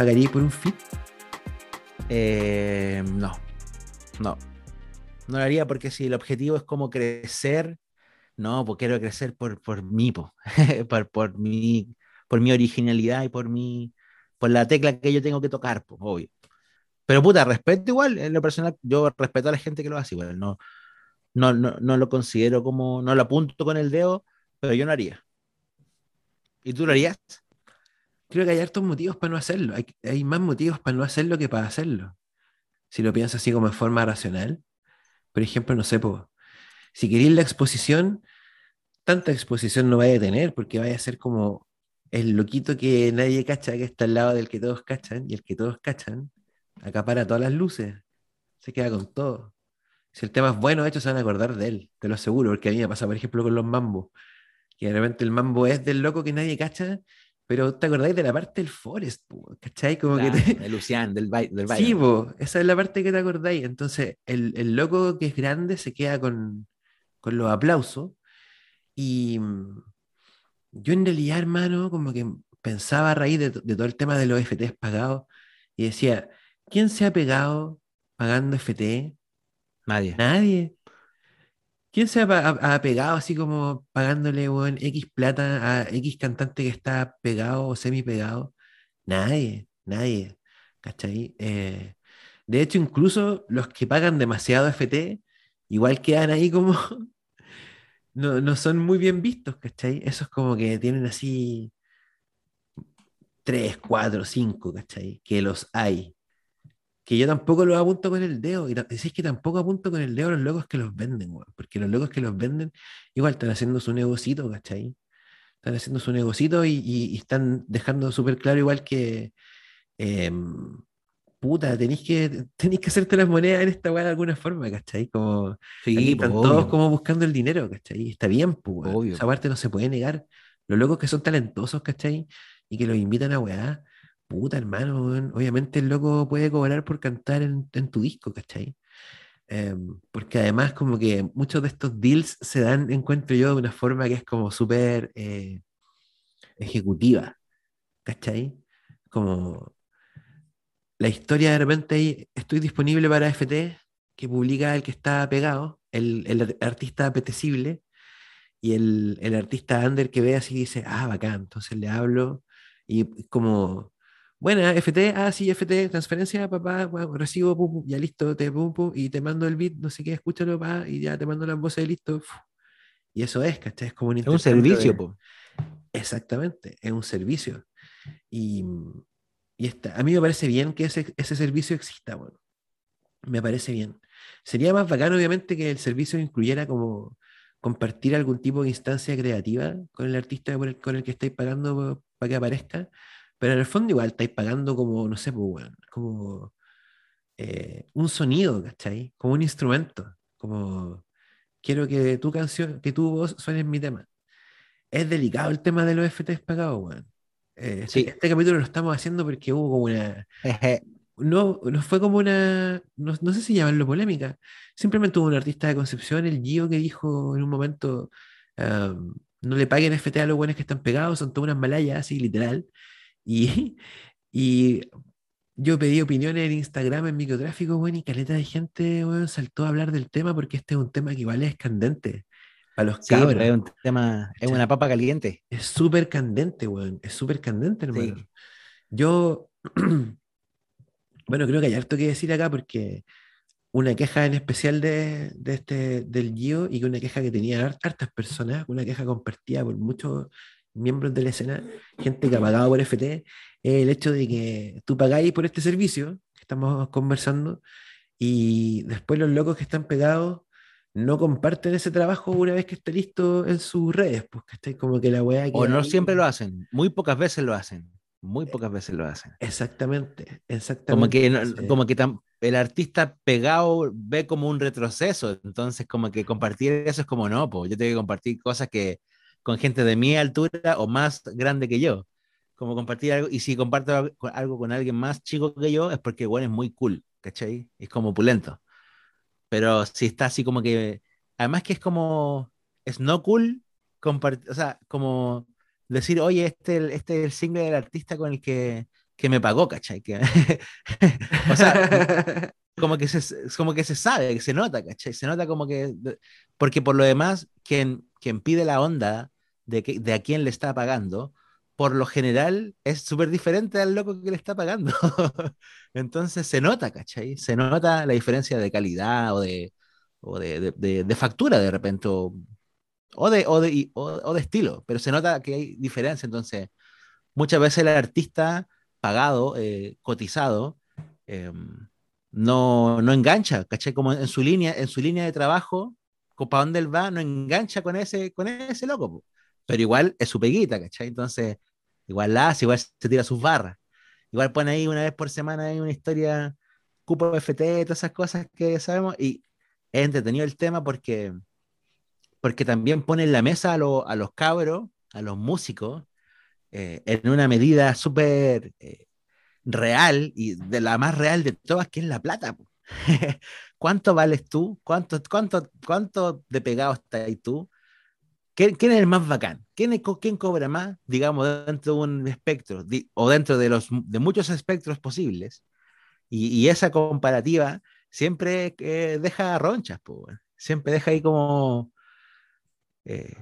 ¿Pagaríais 0.00 0.30
por 0.30 0.40
un 0.40 0.50
fit? 0.50 0.74
Eh, 2.08 3.04
no, 3.06 3.32
no. 4.18 4.38
No 5.28 5.36
lo 5.36 5.44
haría 5.44 5.66
porque 5.66 5.90
si 5.90 6.06
el 6.06 6.14
objetivo 6.14 6.56
es 6.56 6.62
como 6.62 6.88
crecer, 6.88 7.76
no, 8.34 8.64
pues 8.64 8.78
quiero 8.78 8.98
crecer 8.98 9.34
por, 9.36 9.60
por 9.60 9.82
mí, 9.82 10.10
po. 10.10 10.32
por, 10.88 11.10
por, 11.10 11.38
mi, 11.38 11.94
por 12.28 12.40
mi 12.40 12.50
originalidad 12.50 13.24
y 13.24 13.28
por 13.28 13.50
mi, 13.50 13.92
por 14.38 14.48
la 14.48 14.66
tecla 14.66 14.98
que 14.98 15.12
yo 15.12 15.20
tengo 15.20 15.42
que 15.42 15.50
tocar, 15.50 15.84
pues, 15.84 16.00
obvio. 16.02 16.28
Pero 17.04 17.22
puta, 17.22 17.44
respeto 17.44 17.90
igual, 17.90 18.16
en 18.16 18.32
lo 18.32 18.40
personal, 18.40 18.78
yo 18.80 19.10
respeto 19.18 19.50
a 19.50 19.52
la 19.52 19.58
gente 19.58 19.82
que 19.82 19.90
lo 19.90 19.98
hace 19.98 20.14
igual, 20.14 20.38
no, 20.38 20.56
no, 21.34 21.52
no, 21.52 21.76
no 21.78 21.96
lo 21.98 22.08
considero 22.08 22.64
como, 22.64 23.02
no 23.02 23.14
lo 23.14 23.20
apunto 23.20 23.66
con 23.66 23.76
el 23.76 23.90
dedo, 23.90 24.24
pero 24.60 24.72
yo 24.72 24.86
no 24.86 24.92
haría. 24.92 25.22
¿Y 26.64 26.72
tú 26.72 26.86
lo 26.86 26.92
harías? 26.92 27.18
Creo 28.30 28.44
que 28.46 28.52
hay 28.52 28.60
hartos 28.60 28.82
motivos 28.82 29.16
para 29.16 29.32
no 29.32 29.36
hacerlo. 29.36 29.74
Hay, 30.04 30.24
más 30.24 30.40
motivos 30.40 30.78
para 30.78 30.96
no 30.96 31.02
hacerlo 31.02 31.36
que 31.36 31.48
para 31.48 31.66
hacerlo. 31.66 32.16
Si 32.88 33.02
lo 33.02 33.12
piensas 33.12 33.42
así 33.42 33.52
como 33.52 33.66
en 33.66 33.72
forma 33.72 34.04
racional. 34.06 34.62
Por 35.32 35.42
ejemplo, 35.42 35.74
no 35.74 35.84
sé, 35.84 36.00
si 36.92 37.08
queréis 37.10 37.32
la 37.32 37.42
exposición, 37.42 38.24
tanta 39.04 39.32
exposición 39.32 39.90
no 39.90 39.98
vaya 39.98 40.16
a 40.16 40.20
tener, 40.20 40.54
porque 40.54 40.78
vaya 40.78 40.94
a 40.94 40.98
ser 40.98 41.18
como 41.18 41.66
el 42.10 42.32
loquito 42.32 42.76
que 42.76 43.12
nadie 43.12 43.44
cacha, 43.44 43.72
que 43.72 43.84
está 43.84 44.04
al 44.04 44.14
lado 44.14 44.34
del 44.34 44.48
que 44.48 44.60
todos 44.60 44.82
cachan, 44.82 45.26
y 45.28 45.34
el 45.34 45.42
que 45.42 45.56
todos 45.56 45.78
cachan 45.80 46.30
acapara 46.82 47.26
todas 47.26 47.42
las 47.42 47.52
luces, 47.52 47.96
se 48.58 48.72
queda 48.72 48.90
con 48.90 49.12
todo. 49.12 49.54
Si 50.12 50.26
el 50.26 50.32
tema 50.32 50.50
es 50.50 50.56
bueno, 50.56 50.82
de 50.82 50.88
hecho 50.88 51.00
se 51.00 51.08
van 51.08 51.18
a 51.18 51.20
acordar 51.20 51.56
de 51.56 51.68
él, 51.68 51.90
te 51.98 52.08
lo 52.08 52.14
aseguro, 52.14 52.50
porque 52.50 52.70
a 52.70 52.72
mí 52.72 52.78
me 52.78 52.88
pasa, 52.88 53.06
por 53.06 53.16
ejemplo, 53.16 53.42
con 53.42 53.54
los 53.54 53.64
mambos, 53.64 54.08
que 54.78 54.86
de 54.88 54.92
repente 54.94 55.24
el 55.24 55.30
mambo 55.30 55.66
es 55.66 55.84
del 55.84 56.02
loco 56.02 56.24
que 56.24 56.32
nadie 56.32 56.58
cacha, 56.58 57.00
pero 57.50 57.74
te 57.74 57.88
acordáis 57.88 58.14
de 58.14 58.22
la 58.22 58.32
parte 58.32 58.62
del 58.62 58.70
Forest, 58.70 59.24
¿cachai? 59.58 59.98
Como 59.98 60.18
que 60.18 60.30
De 60.30 60.68
Lucian, 60.68 61.12
del, 61.12 61.28
del 61.28 61.68
Sí, 61.76 61.96
esa 62.38 62.60
es 62.60 62.64
la 62.64 62.76
parte 62.76 63.02
que 63.02 63.10
te 63.10 63.18
acordáis. 63.18 63.64
Entonces, 63.64 64.18
el, 64.24 64.54
el, 64.56 64.76
loco 64.76 65.18
que 65.18 65.26
es 65.26 65.34
grande 65.34 65.76
se 65.76 65.92
queda 65.92 66.20
con, 66.20 66.68
con 67.18 67.36
los 67.36 67.50
aplausos. 67.50 68.12
Y 68.94 69.40
mm, 69.40 69.82
yo 70.70 70.92
en 70.92 71.04
realidad, 71.04 71.38
hermano, 71.38 71.90
como 71.90 72.12
que 72.12 72.24
pensaba 72.62 73.10
a 73.10 73.14
raíz 73.16 73.40
de, 73.40 73.50
de 73.50 73.74
todo 73.74 73.84
el 73.84 73.96
tema 73.96 74.16
de 74.16 74.26
los 74.26 74.40
FTs 74.40 74.76
pagados 74.78 75.24
y 75.74 75.86
decía, 75.86 76.28
¿quién 76.70 76.88
se 76.88 77.04
ha 77.04 77.12
pegado 77.12 77.80
pagando 78.14 78.54
FT? 78.54 79.16
Nadie. 79.88 80.14
Nadie. 80.16 80.76
¿Quién 81.92 82.06
se 82.08 82.20
ha, 82.22 82.80
pegado 82.82 83.16
así 83.16 83.34
como 83.34 83.86
pagándole 83.92 84.46
X 84.80 85.06
plata 85.12 85.80
a 85.80 85.82
X 85.90 86.16
cantante 86.18 86.62
que 86.62 86.68
está 86.68 87.16
pegado 87.22 87.66
o 87.66 87.74
semi 87.76 88.02
pegado? 88.02 88.54
Nadie, 89.06 89.68
nadie. 89.84 90.38
¿Cachai? 90.80 91.34
Eh, 91.38 91.94
de 92.46 92.62
hecho, 92.62 92.78
incluso 92.78 93.46
los 93.48 93.68
que 93.68 93.86
pagan 93.86 94.18
demasiado 94.18 94.68
FT, 94.68 95.20
igual 95.68 96.00
quedan 96.02 96.30
ahí 96.30 96.50
como. 96.50 96.74
no, 98.14 98.40
no 98.40 98.56
son 98.56 98.78
muy 98.78 98.98
bien 98.98 99.22
vistos, 99.22 99.56
¿cachai? 99.56 100.02
Esos 100.04 100.28
como 100.28 100.56
que 100.56 100.78
tienen 100.78 101.06
así. 101.06 101.72
3, 103.44 103.76
4, 103.78 104.24
5, 104.24 104.72
¿cachai? 104.72 105.20
Que 105.24 105.42
los 105.42 105.68
hay 105.72 106.14
que 107.10 107.18
yo 107.18 107.26
tampoco 107.26 107.66
los 107.66 107.76
apunto 107.76 108.08
con 108.08 108.22
el 108.22 108.40
dedo. 108.40 108.68
Y 108.68 108.74
decís 108.74 109.12
que 109.12 109.20
tampoco 109.20 109.58
apunto 109.58 109.90
con 109.90 110.00
el 110.00 110.14
dedo 110.14 110.28
a 110.28 110.30
los 110.30 110.42
locos 110.42 110.68
que 110.68 110.78
los 110.78 110.94
venden, 110.94 111.36
porque 111.56 111.80
los 111.80 111.90
locos 111.90 112.08
que 112.08 112.20
los 112.20 112.36
venden 112.36 112.70
igual 113.16 113.32
están 113.32 113.50
haciendo 113.50 113.80
su 113.80 113.92
negocito, 113.92 114.48
¿cachai? 114.48 114.94
Están 115.56 115.74
haciendo 115.74 115.98
su 115.98 116.12
negocito 116.12 116.64
y, 116.64 117.16
están 117.16 117.64
dejando 117.66 118.12
súper 118.12 118.38
claro 118.38 118.60
igual 118.60 118.84
que, 118.84 119.32
em, 119.98 120.78
puta, 121.40 121.76
tenéis 121.76 122.02
que, 122.06 122.46
tenéis 122.54 122.78
que 122.78 122.90
hacerte 122.90 123.16
las 123.16 123.28
monedas 123.28 123.64
en 123.64 123.70
esta 123.70 123.90
weá 123.90 124.04
de 124.04 124.10
alguna 124.10 124.36
forma, 124.36 124.70
¿cachai? 124.70 125.08
Como, 125.08 125.56
sí, 125.82 126.12
están 126.12 126.30
todos 126.30 126.66
como 126.66 126.90
buscando 126.90 127.24
el 127.24 127.32
dinero, 127.32 127.68
¿cachai? 127.68 128.08
Está 128.08 128.28
bien, 128.28 128.54
pues, 128.54 128.94
obvio. 128.94 129.14
esa 129.14 129.26
parte 129.26 129.48
no 129.48 129.56
se 129.56 129.68
puede 129.68 129.88
negar. 129.88 130.26
Los 130.68 130.78
locos 130.78 130.98
que 130.98 131.08
son 131.08 131.24
talentosos, 131.24 131.82
¿cachai? 131.82 132.28
Y 132.68 132.78
que 132.78 132.86
los 132.86 132.96
invitan 132.96 133.32
a 133.32 133.40
weá, 133.40 133.82
puta 134.30 134.56
hermano, 134.58 135.32
obviamente 135.34 135.80
el 135.80 135.88
loco 135.88 136.28
puede 136.28 136.50
cobrar 136.50 136.84
por 136.84 137.00
cantar 137.00 137.42
en, 137.42 137.68
tu 137.90 138.00
disco, 138.02 138.32
¿cachai? 138.32 138.76
Em, 139.48 140.00
porque 140.12 140.38
además 140.40 140.72
como 140.74 140.98
que 140.98 141.24
muchos 141.34 141.62
de 141.62 141.68
estos 141.68 142.00
deals 142.00 142.38
se 142.40 142.60
dan, 142.62 142.90
encuentro 142.92 143.36
yo, 143.36 143.50
de 143.50 143.56
una 143.56 143.72
forma 143.72 144.08
que 144.08 144.14
es 144.14 144.24
como 144.24 144.50
súper 144.52 145.12
eh, 145.16 145.62
ejecutiva, 146.58 147.36
¿cachai? 148.04 148.56
Como 149.10 149.74
la 150.98 151.08
historia 151.08 151.52
de 151.52 151.58
repente 151.58 151.94
ahí, 151.96 152.28
estoy 152.34 152.60
disponible 152.60 153.08
para 153.08 153.28
FT, 153.28 153.78
que 154.16 154.28
publica 154.28 154.76
el 154.76 154.82
que 154.82 154.92
está 154.92 155.28
pegado, 155.28 155.80
el, 155.92 156.56
artista 156.60 157.06
apetecible, 157.06 157.82
y 158.60 158.74
el, 158.74 159.18
el, 159.22 159.34
artista 159.34 159.80
under 159.86 160.10
que 160.10 160.20
ve 160.22 160.36
así 160.36 160.54
dice, 160.54 160.84
ah, 160.86 161.06
bacán, 161.08 161.42
entonces 161.42 161.78
le 161.78 161.88
hablo, 161.88 162.44
y 162.86 163.04
como 163.28 163.92
Buena, 164.42 164.72
FT, 164.72 165.12
ah, 165.14 165.30
sí, 165.32 165.50
FT, 165.50 165.90
transferencia, 165.90 166.48
papá, 166.48 166.90
recibo, 167.12 167.54
pum, 167.54 167.84
ya 167.86 167.98
listo, 167.98 168.34
te 168.34 168.50
pum, 168.50 168.72
pum, 168.72 168.90
y 168.94 169.10
te 169.10 169.20
mando 169.20 169.46
el 169.46 169.54
beat, 169.54 169.74
no 169.74 169.90
sé 169.90 170.02
qué, 170.02 170.14
escúchalo, 170.14 170.58
pa, 170.58 170.88
y 170.88 170.98
ya 171.00 171.18
te 171.18 171.26
mando 171.26 171.44
las 171.44 171.58
voces, 171.58 171.86
listo. 171.86 172.22
Y 173.12 173.22
eso 173.22 173.42
es, 173.42 173.58
¿cachai? 173.58 173.88
Es 173.88 173.94
como 173.94 174.12
un, 174.12 174.18
es 174.18 174.26
un 174.26 174.38
servicio, 174.38 174.96
po. 174.96 175.18
Exactamente, 175.92 176.78
es 176.80 176.90
un 176.90 177.02
servicio. 177.02 177.66
Y, 178.30 178.64
y 179.58 179.66
está, 179.66 179.94
a 179.94 180.02
mí 180.02 180.14
me 180.14 180.20
parece 180.22 180.46
bien 180.46 180.72
que 180.72 180.84
ese, 180.84 181.12
ese 181.18 181.36
servicio 181.36 181.76
exista, 181.76 182.14
bueno. 182.14 182.38
Me 183.26 183.42
parece 183.42 183.72
bien. 183.72 184.00
Sería 184.42 184.72
más 184.72 184.88
bacán, 184.88 185.12
obviamente, 185.12 185.54
que 185.54 185.70
el 185.70 185.76
servicio 185.76 186.18
incluyera 186.18 186.66
como 186.66 187.18
compartir 187.60 188.16
algún 188.16 188.40
tipo 188.40 188.62
de 188.62 188.70
instancia 188.70 189.14
creativa 189.18 189.74
con 189.92 190.06
el 190.06 190.16
artista 190.16 190.56
con 190.56 190.96
el 190.96 191.02
que 191.02 191.10
estáis 191.10 191.32
pagando 191.32 192.02
para 192.16 192.30
que 192.30 192.36
aparezca 192.36 192.88
pero 193.40 193.54
en 193.54 193.60
el 193.60 193.66
fondo 193.66 193.90
igual 193.92 194.08
estáis 194.08 194.30
pagando 194.30 194.76
como, 194.76 195.08
no 195.08 195.16
sé, 195.16 195.32
pues, 195.32 195.66
como 195.90 196.52
eh, 197.38 197.88
un 197.94 198.10
sonido, 198.10 198.62
¿cachai? 198.62 199.14
Como 199.16 199.32
un 199.32 199.40
instrumento. 199.40 200.14
Como 200.36 201.02
quiero 201.62 201.88
que 201.88 202.18
tu 202.18 202.30
canción, 202.30 202.82
que 202.82 202.92
tu 202.92 203.10
voz 203.10 203.34
suene 203.38 203.60
en 203.60 203.70
mi 203.70 203.80
tema. 203.80 204.06
Es 204.90 205.08
delicado 205.08 205.50
el 205.50 205.62
tema 205.62 205.86
de 205.86 205.94
los 205.94 206.12
FTs 206.12 206.40
pagados, 206.40 206.82
weón. 206.82 207.06
Eh, 207.56 207.82
este, 207.84 208.10
este, 208.10 208.28
capítulo 208.28 208.58
lo 208.58 208.64
estamos 208.64 208.94
haciendo 208.94 209.24
porque 209.24 209.54
hubo 209.54 209.70
como 209.70 209.84
una. 209.84 210.26
no, 211.16 211.60
no 211.64 211.82
fue 211.82 211.98
como 211.98 212.18
una. 212.18 212.82
No, 212.96 213.32
sé 213.32 213.40
si 213.40 213.54
llamarlo 213.54 213.86
polémica. 213.86 214.36
Simplemente 214.76 215.18
hubo 215.18 215.28
un 215.28 215.34
artista 215.34 215.68
de 215.68 215.76
Concepción, 215.76 216.26
el 216.26 216.42
Gio, 216.42 216.68
que 216.68 216.76
dijo 216.76 217.36
en 217.36 217.42
un 217.42 217.48
momento. 217.48 218.10
no 218.58 219.56
le 219.56 219.66
paguen 219.66 219.94
FT 219.94 220.20
a 220.20 220.26
los 220.26 220.36
buenos 220.36 220.56
que 220.56 220.62
están 220.62 220.82
pegados, 220.82 221.20
son 221.20 221.32
todas 221.32 221.44
unas 221.52 221.60
malayas, 221.60 222.00
así 222.00 222.20
literal. 222.20 222.66
Y, 223.24 223.76
y 224.32 224.82
yo 225.56 225.78
pedí 225.78 226.00
opiniones 226.00 226.46
en 226.46 226.52
Instagram, 226.52 227.06
en 227.08 227.16
microtráfico, 227.16 227.76
bueno, 227.76 227.98
y 227.98 228.02
caleta 228.02 228.32
de 228.32 228.44
gente, 228.44 229.04
bueno, 229.04 229.28
saltó 229.28 229.64
a 229.64 229.68
hablar 229.68 229.92
del 229.92 230.10
tema 230.10 230.34
porque 230.34 230.56
este 230.56 230.74
es 230.74 230.80
un 230.80 230.90
tema 230.90 231.14
que 231.14 231.20
igual 231.20 231.42
es 231.42 231.56
candente. 231.56 232.24
A 232.76 232.84
los 232.84 232.98
sí, 233.02 233.14
es 233.14 233.50
un 233.50 233.64
tema, 233.82 234.32
es 234.40 234.50
una 234.50 234.66
papa 234.66 234.88
caliente. 234.88 235.42
Es 235.50 235.66
súper 235.66 236.08
candente, 236.08 236.66
weón. 236.66 236.98
Es 237.02 237.12
súper 237.12 237.40
candente, 237.40 237.84
hermano. 237.86 238.26
Yo, 238.88 239.50
bueno, 241.26 241.46
creo 241.46 241.60
que 241.60 241.66
hay 241.66 241.74
harto 241.74 241.96
que 241.96 242.06
decir 242.06 242.32
acá 242.32 242.50
porque 242.50 243.04
una 243.72 243.94
queja 243.94 244.24
en 244.24 244.34
especial 244.34 244.80
de, 244.80 245.30
de 245.36 245.54
este, 245.54 246.00
del 246.02 246.34
Gio 246.34 246.68
y 246.70 246.82
una 246.84 247.00
queja 247.00 247.20
que 247.20 247.30
tenían 247.30 247.62
hartas 247.62 248.10
personas, 248.12 248.64
una 248.66 248.84
queja 248.84 249.04
compartida 249.04 249.62
por 249.62 249.76
muchos 249.76 250.28
miembros 250.74 251.14
de 251.14 251.22
la 251.22 251.30
escena, 251.30 251.62
gente 251.98 252.28
que 252.28 252.36
ha 252.36 252.40
pagado 252.40 252.68
por 252.68 252.80
FT, 252.80 253.24
el 253.62 253.88
hecho 253.88 254.12
de 254.12 254.28
que 254.28 254.82
tú 254.84 254.96
pagáis 254.96 255.32
por 255.32 255.44
este 255.44 255.60
servicio 255.60 256.18
que 256.34 256.42
estamos 256.42 256.88
conversando 256.88 257.60
y 258.18 258.82
después 258.84 259.18
los 259.18 259.30
locos 259.30 259.56
que 259.56 259.62
están 259.62 259.84
pegados 259.84 260.42
no 260.94 261.18
comparten 261.18 261.74
ese 261.74 261.90
trabajo 261.90 262.32
una 262.32 262.52
vez 262.52 262.66
que 262.66 262.74
esté 262.74 262.92
listo 262.92 263.46
en 263.46 263.58
sus 263.58 263.94
redes, 263.94 264.26
pues 264.30 264.44
que 264.60 264.76
como 264.76 265.00
que 265.00 265.10
la 265.10 265.22
weá... 265.22 265.48
O 265.52 265.68
no 265.68 265.84
siempre 265.84 266.14
lo 266.14 266.24
hacen, 266.24 266.66
muy 266.72 266.88
pocas 266.88 267.16
veces 267.16 267.44
lo 267.44 267.54
hacen, 267.54 267.90
muy 268.20 268.46
pocas 268.46 268.72
veces 268.72 268.94
lo 268.94 269.06
hacen. 269.06 269.32
Exactamente, 269.38 270.42
exactamente. 270.48 270.92
Como 270.92 271.08
que, 271.08 271.66
como 271.68 271.86
que 271.86 271.96
el 272.40 272.56
artista 272.56 273.16
pegado 273.22 273.90
ve 273.94 274.26
como 274.26 274.48
un 274.48 274.58
retroceso, 274.58 275.38
entonces 275.44 275.86
como 275.86 276.10
que 276.10 276.24
compartir 276.24 276.72
eso 276.86 277.02
es 277.02 277.06
como 277.06 277.28
no, 277.28 277.48
pues 277.48 277.70
yo 277.70 277.76
tengo 277.76 277.90
que 277.90 277.96
compartir 277.96 278.42
cosas 278.42 278.68
que, 278.68 278.98
con 279.42 279.58
gente 279.58 279.84
de 279.84 279.96
mi 279.96 280.16
altura 280.16 280.76
o 280.78 280.86
más 280.86 281.22
grande 281.24 281.68
que 281.68 281.80
yo. 281.80 282.06
Como 282.54 282.74
compartir 282.74 283.12
algo, 283.12 283.28
y 283.30 283.40
si 283.40 283.56
comparto 283.56 284.12
algo 284.34 284.58
con 284.58 284.72
alguien 284.72 284.94
más 284.96 285.22
chico 285.22 285.54
que 285.54 285.72
yo, 285.72 285.90
es 285.90 285.98
porque 285.98 286.26
bueno, 286.26 286.46
es 286.46 286.50
muy 286.50 286.72
cool, 286.72 287.04
¿cachai? 287.20 287.68
Es 287.78 287.88
como 287.88 288.10
opulento. 288.10 288.60
Pero 289.48 289.86
si 289.86 290.06
está 290.06 290.26
así 290.26 290.44
como 290.44 290.62
que, 290.62 291.02
además 291.38 291.62
que 291.62 291.72
es 291.74 291.80
como, 291.80 292.52
es 292.84 293.00
no 293.00 293.22
cool, 293.22 293.62
compartir, 294.00 294.50
o 294.50 294.54
sea, 294.54 294.78
como 294.88 295.46
decir, 295.88 296.20
oye, 296.20 296.46
este, 296.46 296.94
este 296.94 297.20
es 297.20 297.24
el 297.24 297.32
single 297.32 297.64
del 297.64 297.74
artista 297.74 298.16
con 298.16 298.32
el 298.32 298.40
que, 298.40 298.86
que 299.16 299.28
me 299.28 299.40
pagó, 299.40 299.68
¿cachai? 299.68 300.00
Que, 300.02 300.20
o 301.52 301.56
sea, 301.56 302.52
como 302.80 302.98
que, 302.98 303.08
se, 303.08 303.48
como 303.56 303.74
que 303.74 303.84
se 303.84 303.94
sabe, 303.94 304.34
que 304.34 304.40
se 304.40 304.54
nota, 304.54 304.84
¿cachai? 304.84 305.12
Se 305.12 305.26
nota 305.26 305.46
como 305.46 305.66
que, 305.66 305.94
porque 306.58 306.82
por 306.82 306.96
lo 306.96 307.04
demás, 307.04 307.48
quien, 307.62 308.08
quien 308.20 308.40
pide 308.40 308.64
la 308.64 308.80
onda 308.80 309.30
de, 309.66 309.82
que, 309.82 310.00
de 310.00 310.12
a 310.12 310.22
quién 310.22 310.44
le 310.44 310.50
está 310.50 310.74
pagando, 310.74 311.34
por 311.76 311.94
lo 311.94 312.06
general 312.06 312.74
es 312.84 313.02
súper 313.02 313.30
diferente 313.30 313.80
al 313.80 313.94
loco 313.94 314.20
que 314.22 314.30
le 314.30 314.36
está 314.36 314.54
pagando. 314.54 314.92
Entonces 315.94 316.46
se 316.46 316.60
nota, 316.60 316.90
¿cachai? 316.90 317.36
Se 317.38 317.56
nota 317.56 318.04
la 318.06 318.12
diferencia 318.12 318.58
de 318.58 318.70
calidad 318.70 319.34
o 319.34 319.40
de, 319.40 319.72
o 320.20 320.38
de, 320.38 320.72
de, 320.76 321.04
de 321.04 321.16
factura 321.16 321.58
de 321.58 321.70
repente, 321.70 322.08
o, 322.08 322.34
de, 323.30 323.44
o, 323.46 323.60
de, 323.60 323.90
o, 323.94 324.34
de 324.34 324.40
estilo, 324.40 324.84
pero 324.86 324.98
se 325.00 325.12
nota 325.12 325.40
que 325.42 325.54
hay 325.54 325.76
diferencia. 325.76 326.26
Entonces, 326.26 326.68
muchas 327.34 327.60
veces 327.60 327.78
el 327.78 327.88
artista 327.88 328.68
pagado, 329.00 329.56
eh, 329.56 329.96
cotizado, 330.02 330.78
eh, 331.26 331.52
no, 332.32 333.02
no 333.02 333.12
engancha, 333.12 333.64
¿cachai? 333.64 333.92
Como 333.92 334.12
en 334.12 334.28
su 334.28 334.42
línea, 334.42 334.74
en 334.76 334.88
su 334.88 335.00
línea 335.00 335.24
de 335.24 335.32
trabajo, 335.32 335.94
para 336.48 336.64
dónde 336.64 336.78
él 336.78 336.94
va, 336.94 337.10
no 337.10 337.20
engancha 337.20 337.82
con 337.82 337.96
ese, 337.96 338.32
con 338.32 338.48
ese 338.48 338.86
loco, 338.86 339.24
pero 339.66 339.82
igual 339.82 340.16
es 340.18 340.28
su 340.28 340.40
peguita, 340.40 340.80
¿cachai? 340.80 341.08
Entonces, 341.08 341.58
igual 342.06 342.34
la 342.34 342.48
hace, 342.50 342.64
igual 342.64 342.78
se 342.78 343.08
tira 343.08 343.24
sus 343.24 343.40
barras. 343.40 343.76
Igual 344.32 344.52
pone 344.52 344.70
ahí 344.72 344.86
una 344.88 345.02
vez 345.02 345.12
por 345.14 345.28
semana 345.30 345.66
ahí 345.66 345.80
una 345.80 345.90
historia, 345.90 346.56
cupo 347.04 347.34
FT, 347.36 347.84
todas 347.84 347.98
esas 347.98 348.12
cosas 348.12 348.46
que 348.54 348.78
sabemos, 348.80 349.16
y 349.18 349.44
es 349.92 350.04
entretenido 350.04 350.44
el 350.44 350.56
tema 350.56 350.82
porque, 350.84 351.32
porque 352.40 352.64
también 352.64 353.02
pone 353.02 353.24
en 353.24 353.32
la 353.32 353.42
mesa 353.42 353.72
a, 353.72 353.74
a 353.74 354.16
los 354.16 354.32
cabros, 354.34 354.88
a 355.12 355.22
los 355.22 355.36
músicos, 355.36 356.04
eh, 356.72 357.02
en 357.06 357.28
una 357.30 357.48
medida 357.48 357.94
súper 357.94 358.72
eh, 358.78 359.06
real 359.72 360.32
y 360.34 360.54
de 360.54 360.80
la 360.80 360.98
más 360.98 361.16
real 361.16 361.42
de 361.44 361.52
todas, 361.52 361.88
que 361.88 362.00
es 362.00 362.06
la 362.06 362.20
plata. 362.20 362.56
¿Cuánto 363.78 364.14
vales 364.14 364.44
tú? 364.48 364.80
¿Cuánto, 364.84 365.20
cuánto, 365.28 365.70
cuánto 365.86 366.44
de 366.48 366.60
pegado 366.60 366.94
estás 366.94 367.28
tú? 367.42 367.70
¿Quién, 368.54 368.76
es 368.78 368.98
el 368.98 369.06
más 369.06 369.26
bacán? 369.26 369.64
¿Quién, 369.74 369.96
¿Quién 370.20 370.36
cobra 370.36 370.68
más, 370.68 370.98
digamos, 371.06 371.66
dentro 371.66 371.94
de 371.94 372.00
un 372.00 372.28
espectro 372.28 372.84
o 373.14 373.30
dentro 373.30 373.56
de, 373.56 373.68
los, 373.70 373.88
de 373.90 374.18
muchos 374.18 374.50
espectros 374.50 374.98
posibles? 374.98 375.64
Y, 376.28 376.48
y 376.48 376.68
esa 376.68 376.90
comparativa 376.90 377.80
siempre 378.10 378.74
eh, 378.78 379.18
deja 379.20 379.58
ronchas, 379.58 380.00
pues, 380.02 380.38
siempre 380.56 380.92
deja 380.92 381.12
ahí 381.12 381.22
como... 381.22 381.92
Eh, 383.04 383.34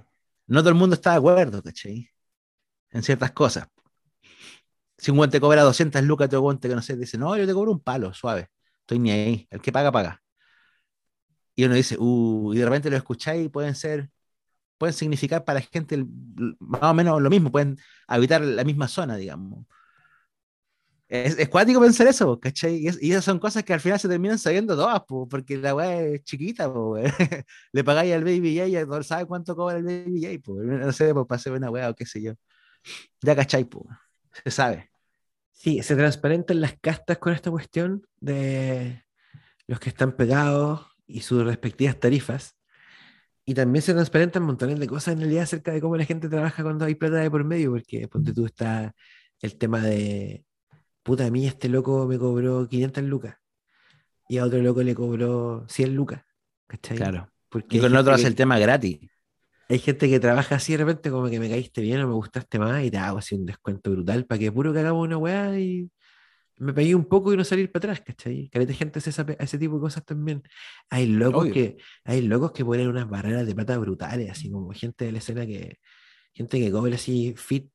no 0.47 0.61
todo 0.61 0.71
el 0.71 0.77
mundo 0.77 0.95
está 0.95 1.13
de 1.13 1.17
acuerdo, 1.19 1.63
¿cachai? 1.63 2.11
En 2.91 3.03
ciertas 3.03 3.33
cosas. 3.33 3.69
Si 4.99 5.11
un 5.11 5.17
guante 5.17 5.41
cobra 5.41 5.63
200 5.63 6.03
lucas, 6.05 6.27
otro 6.27 6.41
guante 6.41 6.69
que 6.69 6.75
no 6.75 6.83
sé, 6.83 6.97
dice, 6.97 7.19
no, 7.19 7.37
yo 7.37 7.47
te 7.47 7.55
cobro 7.55 7.73
un 7.73 7.81
palo, 7.81 8.13
suave, 8.15 8.51
estoy 8.81 8.99
ni 8.99 9.11
ahí, 9.13 9.49
el 9.51 9.61
que 9.61 9.73
paga, 9.73 9.93
paga. 9.93 10.23
Y 11.55 11.65
uno 11.65 11.75
dice, 11.75 11.97
uh, 11.99 12.53
y 12.55 12.59
de 12.59 12.65
repente 12.65 12.91
lo 12.91 12.97
escucháis 12.97 13.47
y 13.47 13.49
pueden 13.49 13.75
ser, 13.75 14.11
pueden 14.79 14.95
significar 14.95 15.45
para 15.45 15.61
gente 15.61 16.05
más 16.61 16.83
o 16.83 16.95
menos 16.95 17.23
lo 17.23 17.31
mismo, 17.31 17.53
pueden 17.53 17.79
habitar 18.09 18.41
la 18.43 18.65
misma 18.65 18.89
zona, 18.89 19.17
digamos. 19.17 19.67
Es, 21.09 21.39
es 21.39 21.49
cuático 21.49 21.81
pensar 21.81 22.07
eso, 22.07 22.39
¿cachai? 22.39 22.77
Y, 23.01 23.11
esas 23.11 23.25
son 23.25 23.39
cosas 23.39 23.65
que 23.65 23.73
al 23.73 23.81
final 23.81 23.99
se 23.99 24.09
terminan 24.09 24.39
sabiendo 24.39 24.77
todas, 24.77 25.03
porque 25.07 25.57
la 25.57 25.75
weá 25.75 26.03
es 26.03 26.23
chiquita, 26.25 26.71
le 27.73 27.85
pagáis 27.85 28.15
al 28.15 28.25
Baby 28.25 28.59
J 28.59 28.69
y 28.69 28.87
no 28.87 29.03
sabe 29.03 29.27
cuánto 29.27 29.57
cobra 29.57 29.79
el 29.79 29.85
Baby 29.85 30.41
J, 30.45 30.53
no 30.53 30.93
sé, 30.93 31.15
pues 31.15 31.27
hacer 31.31 31.53
una 31.55 31.71
weá 31.71 31.91
o 31.91 31.95
qué 31.95 32.05
sé 32.07 32.23
yo. 32.23 32.35
Ya, 33.23 33.37
¿cachai? 33.37 33.69
Se 34.45 34.51
sabe. 34.51 34.91
Sí, 35.53 35.83
se 35.83 35.97
transparentan 35.97 36.61
las 36.61 36.79
castas 36.81 37.19
con 37.19 37.33
esta 37.33 37.51
cuestión 37.51 38.07
de 38.21 39.05
los 39.67 39.81
que 39.81 39.89
están 39.89 40.13
pegados 40.13 40.87
y 41.07 41.21
sus 41.21 41.45
respectivas 41.45 41.99
tarifas. 41.99 42.57
Y 43.45 43.55
también 43.55 43.83
se 43.83 43.95
transparentan 43.95 44.43
montones 44.43 44.79
de 44.79 44.87
cosas 44.87 45.15
en 45.15 45.21
realidad 45.21 45.45
acerca 45.45 45.73
de 45.73 45.81
cómo 45.81 45.97
la 45.97 46.05
gente 46.05 46.29
trabaja 46.29 46.63
cuando 46.63 46.85
hay 46.85 46.95
plata 46.95 47.17
de 47.17 47.31
por 47.31 47.45
medio, 47.45 47.71
porque 47.73 48.07
ponte 48.07 48.33
tú 48.33 48.45
está 48.47 48.95
el 49.41 49.57
tema 49.57 49.81
de 49.81 50.45
puta, 51.03 51.25
a 51.25 51.31
mí 51.31 51.47
este 51.47 51.69
loco 51.69 52.07
me 52.07 52.19
cobró 52.19 52.69
500 52.69 53.05
lucas 53.05 53.37
y 54.29 54.37
a 54.37 54.45
otro 54.45 54.61
loco 54.61 54.83
le 54.83 54.95
cobró 54.95 55.65
100 55.69 55.95
lucas. 55.95 56.23
¿cachai? 56.67 56.99
Claro. 56.99 57.31
Porque 57.49 57.79
y 57.79 57.81
con 57.81 57.97
otro 57.97 58.13
hace 58.13 58.27
el 58.27 58.35
tema 58.35 58.59
gratis. 58.59 59.01
Hay 59.69 59.79
gente 59.79 60.09
que 60.09 60.19
trabaja 60.21 60.57
así 60.57 60.73
de 60.73 60.79
repente 60.79 61.11
como 61.11 61.29
que 61.29 61.39
me 61.39 61.49
caíste 61.49 61.83
bien 61.83 62.01
o 62.01 62.09
me 62.09 62.15
gustaste 62.15 62.59
más 62.59 62.83
y 62.85 62.91
te 62.91 62.97
hago 62.99 63.19
así 63.19 63.35
un 63.35 63.45
descuento 63.47 63.91
brutal 63.91 64.25
para 64.27 64.39
que 64.39 64.51
puro 64.51 64.73
que 64.73 64.79
hagamos 64.81 65.05
una 65.07 65.19
weá 65.19 65.59
y 65.59 65.91
me 66.59 66.73
pegué 66.73 66.95
un 66.95 67.05
poco 67.05 67.33
y 67.33 67.37
no 67.37 67.45
salir 67.45 67.71
para 67.71 67.93
atrás, 67.93 68.05
¿cachai? 68.05 68.49
Que 68.51 68.67
gente 68.75 68.99
hace 68.99 69.11
ese 69.39 69.59
tipo 69.59 69.75
de 69.77 69.81
cosas 69.81 70.05
también. 70.05 70.43
Hay 70.91 71.07
locos, 71.07 71.49
que, 71.53 71.77
hay 72.05 72.23
locos 72.23 72.53
que 72.53 72.65
ponen 72.65 72.89
unas 72.89 73.09
barreras 73.09 73.47
de 73.47 73.55
plata 73.55 73.79
brutales, 73.79 74.31
así 74.31 74.51
como 74.51 74.73
gente 74.73 75.05
de 75.05 75.13
la 75.13 75.19
escena 75.19 75.47
que, 75.47 75.79
gente 76.33 76.59
que 76.59 76.73
cobra 76.73 76.95
así 76.97 77.35
fit, 77.37 77.71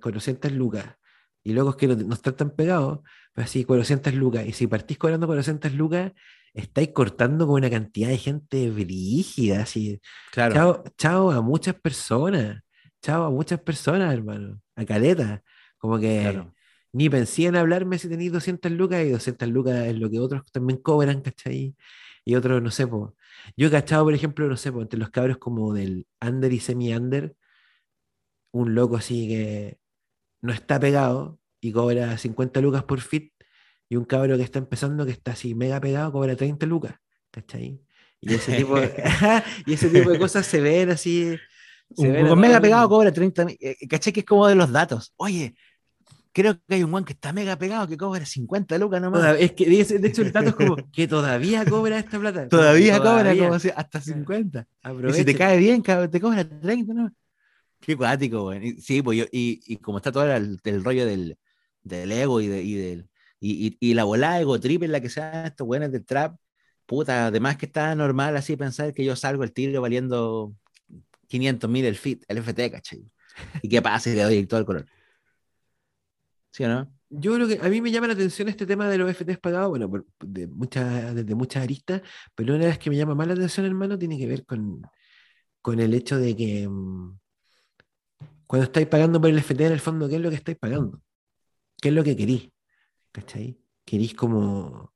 400 0.00 0.52
lucas 0.52 0.96
y 1.44 1.52
luego 1.52 1.70
es 1.70 1.76
que 1.76 1.88
no, 1.88 2.14
están 2.14 2.36
tan 2.36 2.50
pegados, 2.50 3.00
pues 3.34 3.46
así 3.46 3.64
400 3.64 4.14
lucas. 4.14 4.46
Y 4.46 4.52
si 4.52 4.66
partís 4.66 4.98
cobrando 4.98 5.26
400 5.26 5.72
lucas, 5.74 6.12
estáis 6.54 6.90
cortando 6.90 7.46
con 7.46 7.56
una 7.56 7.70
cantidad 7.70 8.08
de 8.08 8.18
gente 8.18 8.70
brígida, 8.70 9.62
así. 9.62 10.00
Claro. 10.32 10.54
Chao, 10.54 10.84
chao 10.96 11.30
a 11.30 11.42
muchas 11.42 11.74
personas, 11.74 12.62
chao 13.02 13.24
a 13.24 13.30
muchas 13.30 13.60
personas, 13.60 14.12
hermano, 14.12 14.60
a 14.76 14.84
caleta. 14.84 15.42
Como 15.78 15.98
que 15.98 16.44
ni 16.92 17.08
pensé 17.08 17.46
en 17.46 17.56
hablarme 17.56 17.98
si 17.98 18.08
tenéis 18.08 18.32
200 18.32 18.70
lucas 18.72 19.04
y 19.04 19.10
200 19.10 19.48
lucas 19.48 19.86
es 19.86 19.98
lo 19.98 20.10
que 20.10 20.20
otros 20.20 20.42
también 20.52 20.78
cobran, 20.80 21.22
¿cachai? 21.22 21.74
Y 22.24 22.34
otros, 22.36 22.62
no 22.62 22.70
sé, 22.70 22.86
pues. 22.86 23.12
Yo 23.56 23.66
he 23.68 23.70
cachado, 23.70 24.04
por 24.04 24.14
ejemplo, 24.14 24.46
no 24.46 24.56
sé, 24.56 24.68
entre 24.68 24.98
los 24.98 25.10
cabros 25.10 25.38
como 25.38 25.74
del 25.74 26.06
under 26.20 26.52
y 26.52 26.60
semi-under, 26.60 27.34
un 28.52 28.74
loco 28.74 28.96
así 28.96 29.26
que 29.28 29.78
no 30.42 30.52
está 30.52 30.78
pegado 30.78 31.38
y 31.60 31.72
cobra 31.72 32.18
50 32.18 32.60
lucas 32.60 32.84
por 32.84 33.00
fit, 33.00 33.32
y 33.88 33.96
un 33.96 34.04
cabro 34.04 34.36
que 34.36 34.42
está 34.42 34.58
empezando, 34.58 35.04
que 35.04 35.12
está 35.12 35.32
así 35.32 35.54
mega 35.54 35.80
pegado, 35.80 36.12
cobra 36.12 36.34
30 36.34 36.66
lucas, 36.66 36.94
¿cachai? 37.30 37.80
Y 38.20 38.34
ese 38.34 38.52
tipo, 38.56 38.76
y 39.66 39.72
ese 39.72 39.90
tipo 39.90 40.10
de 40.10 40.18
cosas 40.18 40.46
se 40.46 40.60
ven 40.60 40.90
así. 40.90 41.36
Se 41.94 42.08
un 42.08 42.40
mega 42.40 42.58
pegado 42.60 42.88
cobra 42.88 43.12
30, 43.12 43.46
eh, 43.60 43.76
¿cachai? 43.88 44.12
Que 44.12 44.20
es 44.20 44.26
como 44.26 44.48
de 44.48 44.54
los 44.54 44.72
datos. 44.72 45.12
Oye, 45.16 45.54
creo 46.32 46.54
que 46.66 46.74
hay 46.74 46.82
un 46.82 46.90
guan 46.90 47.04
que 47.04 47.12
está 47.12 47.34
mega 47.34 47.56
pegado 47.56 47.86
que 47.86 47.98
cobra 47.98 48.24
50 48.24 48.78
lucas 48.78 49.00
nomás. 49.00 49.36
Es 49.38 49.52
que 49.52 49.66
de 49.66 50.08
hecho 50.08 50.22
el 50.22 50.32
dato 50.32 50.48
es 50.48 50.54
como 50.54 50.76
que 50.90 51.06
todavía 51.06 51.64
cobra 51.66 51.98
esta 51.98 52.18
plata. 52.18 52.48
Todavía, 52.48 52.98
cobra 52.98 53.36
como 53.36 53.54
hasta 53.54 54.00
50. 54.00 54.66
Y 55.06 55.12
si 55.12 55.24
te 55.24 55.34
cae 55.34 55.58
bien, 55.58 55.82
te 55.82 56.20
cobra 56.20 56.48
30 56.48 56.94
nomás. 56.94 57.12
Qué 57.82 57.96
cuático, 57.96 58.42
güey. 58.42 58.76
Sí, 58.80 59.02
pues 59.02 59.18
yo, 59.18 59.24
y, 59.32 59.60
y, 59.66 59.76
como 59.78 59.98
está 59.98 60.12
todo 60.12 60.32
el, 60.32 60.60
rollo 60.84 61.04
del, 61.04 61.36
del 61.82 62.12
ego 62.12 62.40
y, 62.40 62.46
de, 62.46 62.62
y, 62.62 62.74
del, 62.74 63.08
y, 63.40 63.76
y, 63.80 63.94
la 63.94 64.04
volada 64.04 64.40
ego 64.40 64.60
triple 64.60 64.86
en 64.86 64.92
la 64.92 65.00
que 65.00 65.10
sean 65.10 65.46
estos 65.46 65.66
buenos 65.66 65.90
del 65.90 66.04
trap, 66.04 66.36
puta, 66.86 67.26
además 67.26 67.56
que 67.56 67.66
está 67.66 67.92
normal 67.96 68.36
así 68.36 68.56
pensar 68.56 68.94
que 68.94 69.04
yo 69.04 69.16
salgo 69.16 69.42
el 69.42 69.52
tiro 69.52 69.80
valiendo 69.80 70.54
500 71.26 71.68
mil 71.68 71.84
el 71.84 71.96
fit, 71.96 72.24
el 72.28 72.38
FT, 72.38 72.70
¿cachai? 72.70 73.04
Y 73.62 73.68
qué 73.68 73.82
pasa 73.82 74.10
y 74.10 74.14
le 74.14 74.22
doy 74.22 74.46
todo 74.46 74.60
el 74.60 74.66
color. 74.66 74.86
¿Sí 76.52 76.62
o 76.64 76.68
no? 76.68 76.92
Yo 77.10 77.34
creo 77.34 77.48
que 77.48 77.58
a 77.60 77.68
mí 77.68 77.80
me 77.80 77.90
llama 77.90 78.06
la 78.06 78.12
atención 78.12 78.48
este 78.48 78.64
tema 78.64 78.88
de 78.88 78.98
los 78.98 79.10
FTs 79.10 79.38
pagados, 79.38 79.70
bueno, 79.70 79.90
de 80.20 80.46
muchas, 80.46 81.14
desde 81.16 81.34
muchas 81.34 81.64
aristas, 81.64 82.02
pero 82.36 82.54
una 82.54 82.66
vez 82.66 82.78
que 82.78 82.90
me 82.90 82.96
llama 82.96 83.16
más 83.16 83.26
la 83.26 83.34
atención, 83.34 83.66
hermano, 83.66 83.98
tiene 83.98 84.18
que 84.18 84.26
ver 84.26 84.46
con, 84.46 84.82
con 85.60 85.80
el 85.80 85.94
hecho 85.94 86.18
de 86.18 86.36
que 86.36 86.68
mm, 86.68 87.18
cuando 88.52 88.66
estáis 88.66 88.86
pagando 88.86 89.18
por 89.18 89.30
el 89.30 89.38
FT, 89.38 89.64
en 89.64 89.72
el 89.72 89.80
fondo, 89.80 90.10
¿qué 90.10 90.16
es 90.16 90.20
lo 90.20 90.28
que 90.28 90.36
estáis 90.36 90.58
pagando? 90.58 91.00
¿Qué 91.80 91.88
es 91.88 91.94
lo 91.94 92.04
que 92.04 92.14
querís? 92.14 92.50
¿Cachai? 93.10 93.58
Querís 93.82 94.12
como 94.12 94.92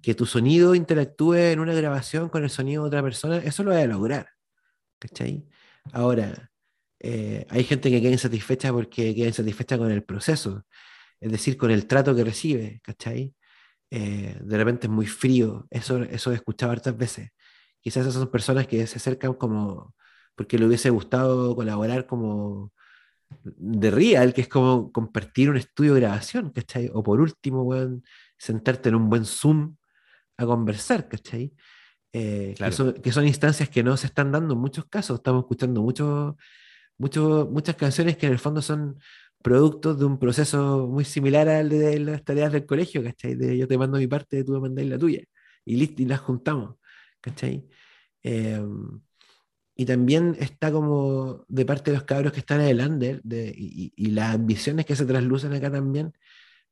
que 0.00 0.14
tu 0.14 0.24
sonido 0.24 0.72
interactúe 0.72 1.34
en 1.34 1.58
una 1.58 1.74
grabación 1.74 2.28
con 2.28 2.44
el 2.44 2.50
sonido 2.50 2.84
de 2.84 2.86
otra 2.86 3.02
persona, 3.02 3.38
eso 3.38 3.64
lo 3.64 3.72
voy 3.72 3.80
a 3.80 3.88
lograr. 3.88 4.28
¿Cachai? 5.00 5.48
Ahora, 5.92 6.52
eh, 7.00 7.44
hay 7.50 7.64
gente 7.64 7.90
que 7.90 8.00
queda 8.00 8.12
insatisfecha 8.12 8.72
porque 8.72 9.16
queda 9.16 9.26
insatisfecha 9.26 9.76
con 9.78 9.90
el 9.90 10.04
proceso, 10.04 10.64
es 11.18 11.32
decir, 11.32 11.56
con 11.56 11.72
el 11.72 11.88
trato 11.88 12.14
que 12.14 12.22
recibe, 12.22 12.80
¿cachai? 12.84 13.34
Eh, 13.90 14.38
de 14.40 14.56
repente 14.56 14.86
es 14.86 14.92
muy 14.92 15.08
frío, 15.08 15.66
eso, 15.70 16.04
eso 16.04 16.30
he 16.30 16.36
escuchado 16.36 16.70
hartas 16.70 16.96
veces. 16.96 17.30
Quizás 17.80 18.02
esas 18.02 18.14
son 18.14 18.30
personas 18.30 18.68
que 18.68 18.86
se 18.86 18.98
acercan 18.98 19.34
como 19.34 19.96
porque 20.36 20.58
le 20.58 20.66
hubiese 20.66 20.90
gustado 20.90 21.56
colaborar 21.56 22.06
como 22.06 22.72
de 23.44 23.90
Real, 23.90 24.32
que 24.34 24.42
es 24.42 24.48
como 24.48 24.92
compartir 24.92 25.50
un 25.50 25.56
estudio 25.56 25.94
de 25.94 26.00
grabación, 26.00 26.50
¿cachai? 26.50 26.90
O 26.92 27.02
por 27.02 27.20
último, 27.20 27.68
sentarte 28.38 28.90
en 28.90 28.94
un 28.94 29.08
buen 29.08 29.24
Zoom 29.24 29.76
a 30.36 30.46
conversar, 30.46 31.08
¿cachai? 31.08 31.52
Eh, 32.12 32.54
que, 33.02 33.12
son, 33.12 33.26
instancias 33.26 33.68
que 33.68 33.82
no 33.82 33.96
se 33.96 34.06
están 34.06 34.32
dando 34.32 34.54
en 34.54 34.60
muchos 34.60 34.86
casos. 34.86 35.18
Estamos 35.18 35.44
escuchando 35.44 35.82
mucho, 35.82 36.36
mucho, 36.98 37.48
muchas 37.50 37.76
canciones 37.76 38.16
que 38.16 38.26
en 38.26 38.32
el 38.32 38.38
fondo 38.38 38.62
son 38.62 38.98
productos 39.42 39.98
de 39.98 40.04
un 40.04 40.18
proceso 40.18 40.86
muy 40.88 41.04
similar 41.04 41.48
al 41.48 41.68
de 41.68 41.98
las 42.00 42.24
tareas 42.24 42.52
del 42.52 42.66
colegio, 42.66 43.02
¿cachai? 43.02 43.34
De 43.34 43.56
yo 43.56 43.68
te 43.68 43.78
mando 43.78 43.98
mi 43.98 44.06
parte, 44.06 44.44
tú 44.44 44.52
me 44.52 44.60
mandáis 44.60 44.88
la 44.88 44.98
tuya. 44.98 45.22
Y 45.64 45.76
listo, 45.76 46.02
y 46.02 46.06
las 46.06 46.20
juntamos, 46.20 46.76
¿cachai? 47.20 47.66
Em, 48.22 49.00
y 49.76 49.84
también 49.84 50.36
está 50.40 50.72
como 50.72 51.44
de 51.48 51.66
parte 51.66 51.90
de 51.90 51.98
los 51.98 52.04
cabros 52.04 52.32
que 52.32 52.40
están 52.40 52.62
en 52.62 52.68
el 52.68 52.80
under 52.80 53.20
de, 53.22 53.54
y, 53.54 53.92
y, 53.94 54.10
las 54.10 54.34
ambiciones 54.34 54.86
que 54.86 54.96
se 54.96 55.04
traslucen 55.04 55.52
acá 55.52 55.70
también. 55.70 56.14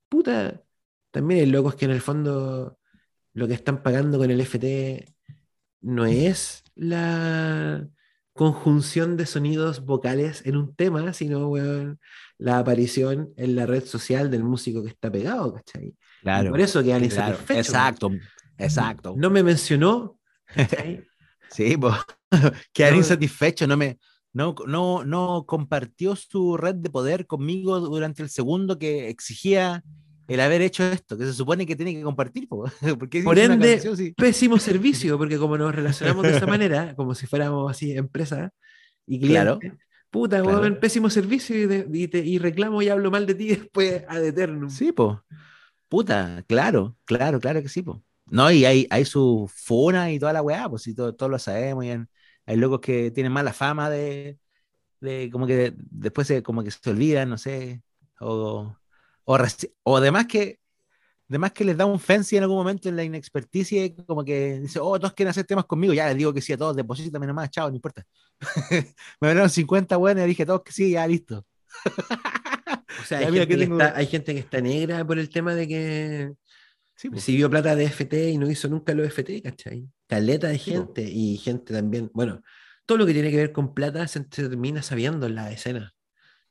Puta, 0.08 0.62
también 1.10 1.40
hay 1.40 1.46
locos 1.46 1.74
que 1.74 1.84
en 1.84 1.90
el 1.90 2.00
fondo 2.00 2.78
lo 3.34 3.46
que 3.46 3.54
están 3.54 3.82
pagando 3.82 4.18
con 4.18 4.30
el 4.30 4.40
FT 4.40 5.14
no 5.82 6.06
es 6.06 6.64
la 6.74 7.86
conjunción 8.32 9.16
de 9.16 9.26
sonidos 9.26 9.84
vocales 9.84 10.42
en 10.46 10.56
un 10.56 10.74
tema, 10.74 11.12
sino 11.12 11.52
la 12.38 12.58
aparición 12.58 13.32
en 13.36 13.54
la 13.54 13.66
red 13.66 13.84
social 13.84 14.30
del 14.30 14.44
músico 14.44 14.82
que 14.82 14.88
está 14.88 15.12
pegado, 15.12 15.54
¿cachai? 15.54 15.94
Claro. 16.22 16.48
Y 16.48 16.50
por 16.50 16.60
eso 16.60 16.82
quedan 16.82 17.06
claro, 17.06 17.32
insatisfechos. 17.32 17.66
Exacto, 17.66 18.10
exacto. 18.58 19.14
No 19.16 19.30
me 19.30 19.42
mencionó, 19.42 20.18
¿cachai? 20.46 21.04
Sí, 21.50 21.76
pues, 21.76 21.94
quedar 22.72 22.92
No. 22.92 22.98
insatisfecho, 22.98 23.66
no 23.66 23.76
me, 23.76 23.98
no, 24.32 24.54
no, 24.66 25.04
no 25.04 25.44
compartió 25.46 26.16
su 26.16 26.56
red 26.56 26.74
de 26.76 26.90
poder 26.90 27.26
conmigo 27.26 27.78
durante 27.80 28.22
el 28.22 28.28
segundo 28.30 28.78
que 28.78 29.08
exigía 29.08 29.82
el 30.26 30.40
haber 30.40 30.62
hecho 30.62 30.82
esto, 30.84 31.18
que 31.18 31.26
se 31.26 31.34
supone 31.34 31.66
que 31.66 31.76
tiene 31.76 31.94
que 31.94 32.02
compartir, 32.02 32.48
po. 32.48 32.64
porque 32.98 33.22
Por 33.22 33.38
ende, 33.38 33.74
canción, 33.74 33.96
sí. 33.96 34.12
Pésimo 34.16 34.58
servicio, 34.58 35.18
porque 35.18 35.38
como 35.38 35.56
nos 35.58 35.74
relacionamos 35.74 36.22
de 36.24 36.36
esa 36.36 36.46
manera, 36.46 36.94
como 36.96 37.14
si 37.14 37.26
fuéramos 37.26 37.70
así 37.70 37.92
empresa 37.92 38.50
y 39.06 39.20
Claro. 39.20 39.58
cliente, 39.58 39.78
puta, 40.10 40.42
Claro. 40.42 40.60
weón, 40.60 40.80
pésimo 40.80 41.10
servicio 41.10 41.56
y, 41.56 41.66
de- 41.66 41.86
y 41.92 42.08
te- 42.08 42.24
y 42.24 42.38
reclamo 42.38 42.80
y 42.82 42.88
hablo 42.88 43.10
mal 43.10 43.26
de 43.26 43.34
ti 43.34 43.48
después 43.48 44.02
ad 44.08 44.24
eternum. 44.24 44.70
Sí, 44.70 44.92
po. 44.92 45.22
Puta, 45.88 46.42
claro, 46.48 46.96
claro, 47.04 47.38
claro 47.38 47.62
que 47.62 47.68
sí, 47.68 47.82
po. 47.82 48.02
No, 48.26 48.50
y 48.50 48.64
hay, 48.64 48.86
hay 48.90 49.04
su 49.04 49.50
funa 49.54 50.10
y 50.12 50.18
toda 50.18 50.32
la 50.32 50.42
weá, 50.42 50.68
pues 50.68 50.82
sí, 50.82 50.94
todo- 50.94 51.14
todos 51.14 51.30
lo 51.30 51.38
sabemos. 51.38 51.84
y 51.84 51.90
hay, 51.90 52.04
hay 52.46 52.56
locos 52.56 52.80
que 52.80 53.10
tienen 53.10 53.32
mala 53.32 53.52
fama 53.52 53.90
de, 53.90 54.38
de 55.00 55.30
como 55.32 55.46
que 55.46 55.74
después 55.76 56.26
se, 56.28 56.42
como 56.42 56.62
que 56.64 56.70
se 56.70 56.90
olvidan, 56.90 57.30
no 57.30 57.38
sé. 57.38 57.82
O, 58.20 58.76
o, 59.24 59.38
o 59.84 59.96
además 59.96 60.26
que 60.26 60.60
además 61.28 61.52
que 61.52 61.64
les 61.64 61.76
da 61.76 61.86
un 61.86 62.00
fancy 62.00 62.36
en 62.36 62.42
algún 62.44 62.58
momento 62.58 62.88
en 62.88 62.96
la 62.96 63.04
inexperticia, 63.04 63.94
como 64.06 64.24
que 64.24 64.60
dice, 64.60 64.78
oh, 64.80 64.98
todos 65.00 65.14
quieren 65.14 65.30
hacer 65.30 65.44
temas 65.46 65.64
conmigo, 65.66 65.92
ya 65.94 66.06
les 66.08 66.16
digo 66.18 66.32
que 66.34 66.40
sí 66.42 66.52
a 66.52 66.58
todos, 66.58 66.76
deposítame 66.76 67.26
nomás, 67.26 67.50
chao, 67.50 67.68
no 67.70 67.76
importa. 67.76 68.04
Me 69.20 69.28
dieron 69.32 69.50
50 69.50 69.96
buenas 69.96 70.24
y 70.26 70.28
dije 70.28 70.46
todos 70.46 70.62
que 70.62 70.72
sí, 70.72 70.92
ya 70.92 71.06
listo. 71.06 71.46
O 73.00 73.04
sea, 73.04 73.18
hay, 73.18 73.24
gente 73.32 73.48
que 73.48 73.56
tengo- 73.56 73.78
está, 73.80 73.96
hay 73.96 74.06
gente 74.06 74.34
que 74.34 74.40
está 74.40 74.60
negra 74.60 75.04
por 75.06 75.18
el 75.18 75.28
tema 75.28 75.54
de 75.54 75.68
que 75.68 76.32
Sí, 76.96 77.08
po. 77.08 77.16
recibió 77.16 77.50
plata 77.50 77.74
de 77.76 77.84
FT 77.86 78.30
y 78.30 78.38
no 78.38 78.50
hizo 78.50 78.68
nunca 78.68 78.94
los 78.94 79.06
FT, 79.06 79.42
¿cachai? 79.42 79.88
Caleta 80.06 80.48
de 80.48 80.58
Sí, 80.58 80.70
po. 80.72 80.76
gente 80.78 81.02
y 81.10 81.36
gente 81.38 81.72
también, 81.74 82.10
bueno, 82.14 82.42
todo 82.86 82.98
lo 82.98 83.06
que 83.06 83.12
tiene 83.12 83.30
que 83.30 83.36
ver 83.36 83.52
con 83.52 83.74
plata 83.74 84.06
se 84.08 84.20
termina 84.20 84.82
sabiendo 84.82 85.26
en 85.26 85.34
la 85.34 85.50
escena, 85.50 85.92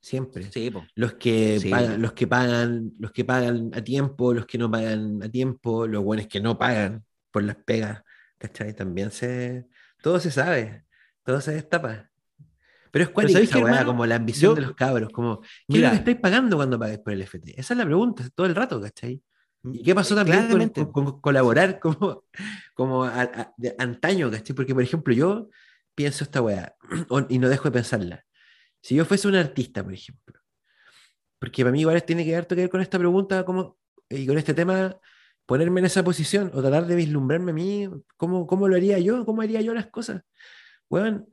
siempre. 0.01 0.51
Sí, 0.51 0.69
po. 0.71 0.85
Los 0.95 1.13
que, 1.13 1.59
Sí. 1.59 1.69
pagan, 1.69 2.01
los 2.01 2.13
que 2.13 2.27
pagan, 2.27 2.91
los 2.99 3.11
que 3.11 3.23
pagan 3.25 3.71
a 3.73 3.81
tiempo, 3.83 4.33
los 4.33 4.45
que 4.45 4.57
no 4.57 4.69
pagan 4.69 5.23
a 5.23 5.29
tiempo, 5.29 5.87
los 5.87 6.03
buenos 6.03 6.27
que 6.27 6.41
no 6.41 6.57
pagan 6.57 7.03
por 7.31 7.43
las 7.43 7.55
pegas, 7.55 8.01
¿cachai? 8.37 8.75
También 8.75 9.11
se, 9.11 9.67
todo 10.01 10.19
se 10.19 10.29
sabe, 10.31 10.83
todo 11.23 11.39
se 11.41 11.53
destapa. 11.53 12.09
Pero 12.91 13.05
es 13.05 13.09
cuática 13.09 13.33
¿sabéis 13.37 13.49
esa 13.49 13.57
qué, 13.59 13.63
weá, 13.63 13.73
hermano? 13.73 13.87
como 13.91 14.05
la 14.05 14.15
ambición 14.15 14.51
Yo- 14.51 14.55
de 14.55 14.61
los 14.61 14.75
cabros, 14.75 15.09
como, 15.11 15.39
¿qué 15.41 15.47
es 15.47 15.53
Mira. 15.69 15.87
lo 15.87 15.91
que 15.93 15.97
estáis 15.99 16.17
pagando 16.19 16.57
cuando 16.57 16.77
pagáis 16.77 16.99
por 16.99 17.13
el 17.13 17.21
FT? 17.23 17.59
Esa 17.59 17.73
es 17.73 17.77
la 17.77 17.85
pregunta, 17.85 18.23
todo 18.35 18.45
el 18.45 18.53
rato, 18.55 18.79
¿cachai? 18.81 19.21
¿Y 19.63 19.81
qué 19.83 19.95
pasó 19.95 20.13
Eh, 20.13 20.17
también 20.17 20.37
con, 20.39 20.47
claramente. 20.47 20.83
con- 20.83 20.91
con 21.05 21.21
colaborar 21.21 21.79
como, 21.79 22.25
como 22.73 23.03
a- 23.05 23.21
a- 23.21 23.53
de 23.57 23.75
antaño, 23.77 24.29
¿cachai? 24.31 24.55
Porque, 24.55 24.73
por 24.73 24.83
ejemplo, 24.83 25.13
yo 25.13 25.49
pienso 25.95 26.23
esta 26.23 26.41
weá 26.41 26.75
y 27.29 27.39
no 27.39 27.49
dejo 27.49 27.65
de 27.65 27.71
pensarla. 27.71 28.25
Si 28.81 28.95
yo 28.95 29.05
fuese 29.05 29.27
un 29.27 29.35
artista, 29.35 29.83
por 29.83 29.93
ejemplo, 29.93 30.39
porque 31.39 31.63
para 31.63 31.71
mí 31.71 31.81
igual 31.81 32.03
tiene 32.03 32.25
que 32.25 32.35
harto 32.35 32.55
que 32.55 32.61
ver 32.61 32.69
con 32.69 32.81
esta 32.81 32.97
pregunta 32.99 33.43
como, 33.45 33.77
y 34.09 34.25
con 34.27 34.37
este 34.37 34.53
tema, 34.53 34.97
ponerme 35.45 35.79
en 35.81 35.85
esa 35.87 36.03
posición 36.03 36.51
o 36.53 36.61
tratar 36.61 36.85
de 36.87 36.95
vislumbrarme 36.95 37.51
a 37.51 37.53
mí, 37.53 37.89
¿cómo, 38.17 38.47
cómo 38.47 38.67
lo 38.67 38.75
haría 38.75 38.97
yo? 38.99 39.25
¿Cómo 39.25 39.41
haría 39.41 39.61
yo 39.61 39.73
las 39.73 39.87
cosas? 39.87 40.21
Weón, 40.89 41.27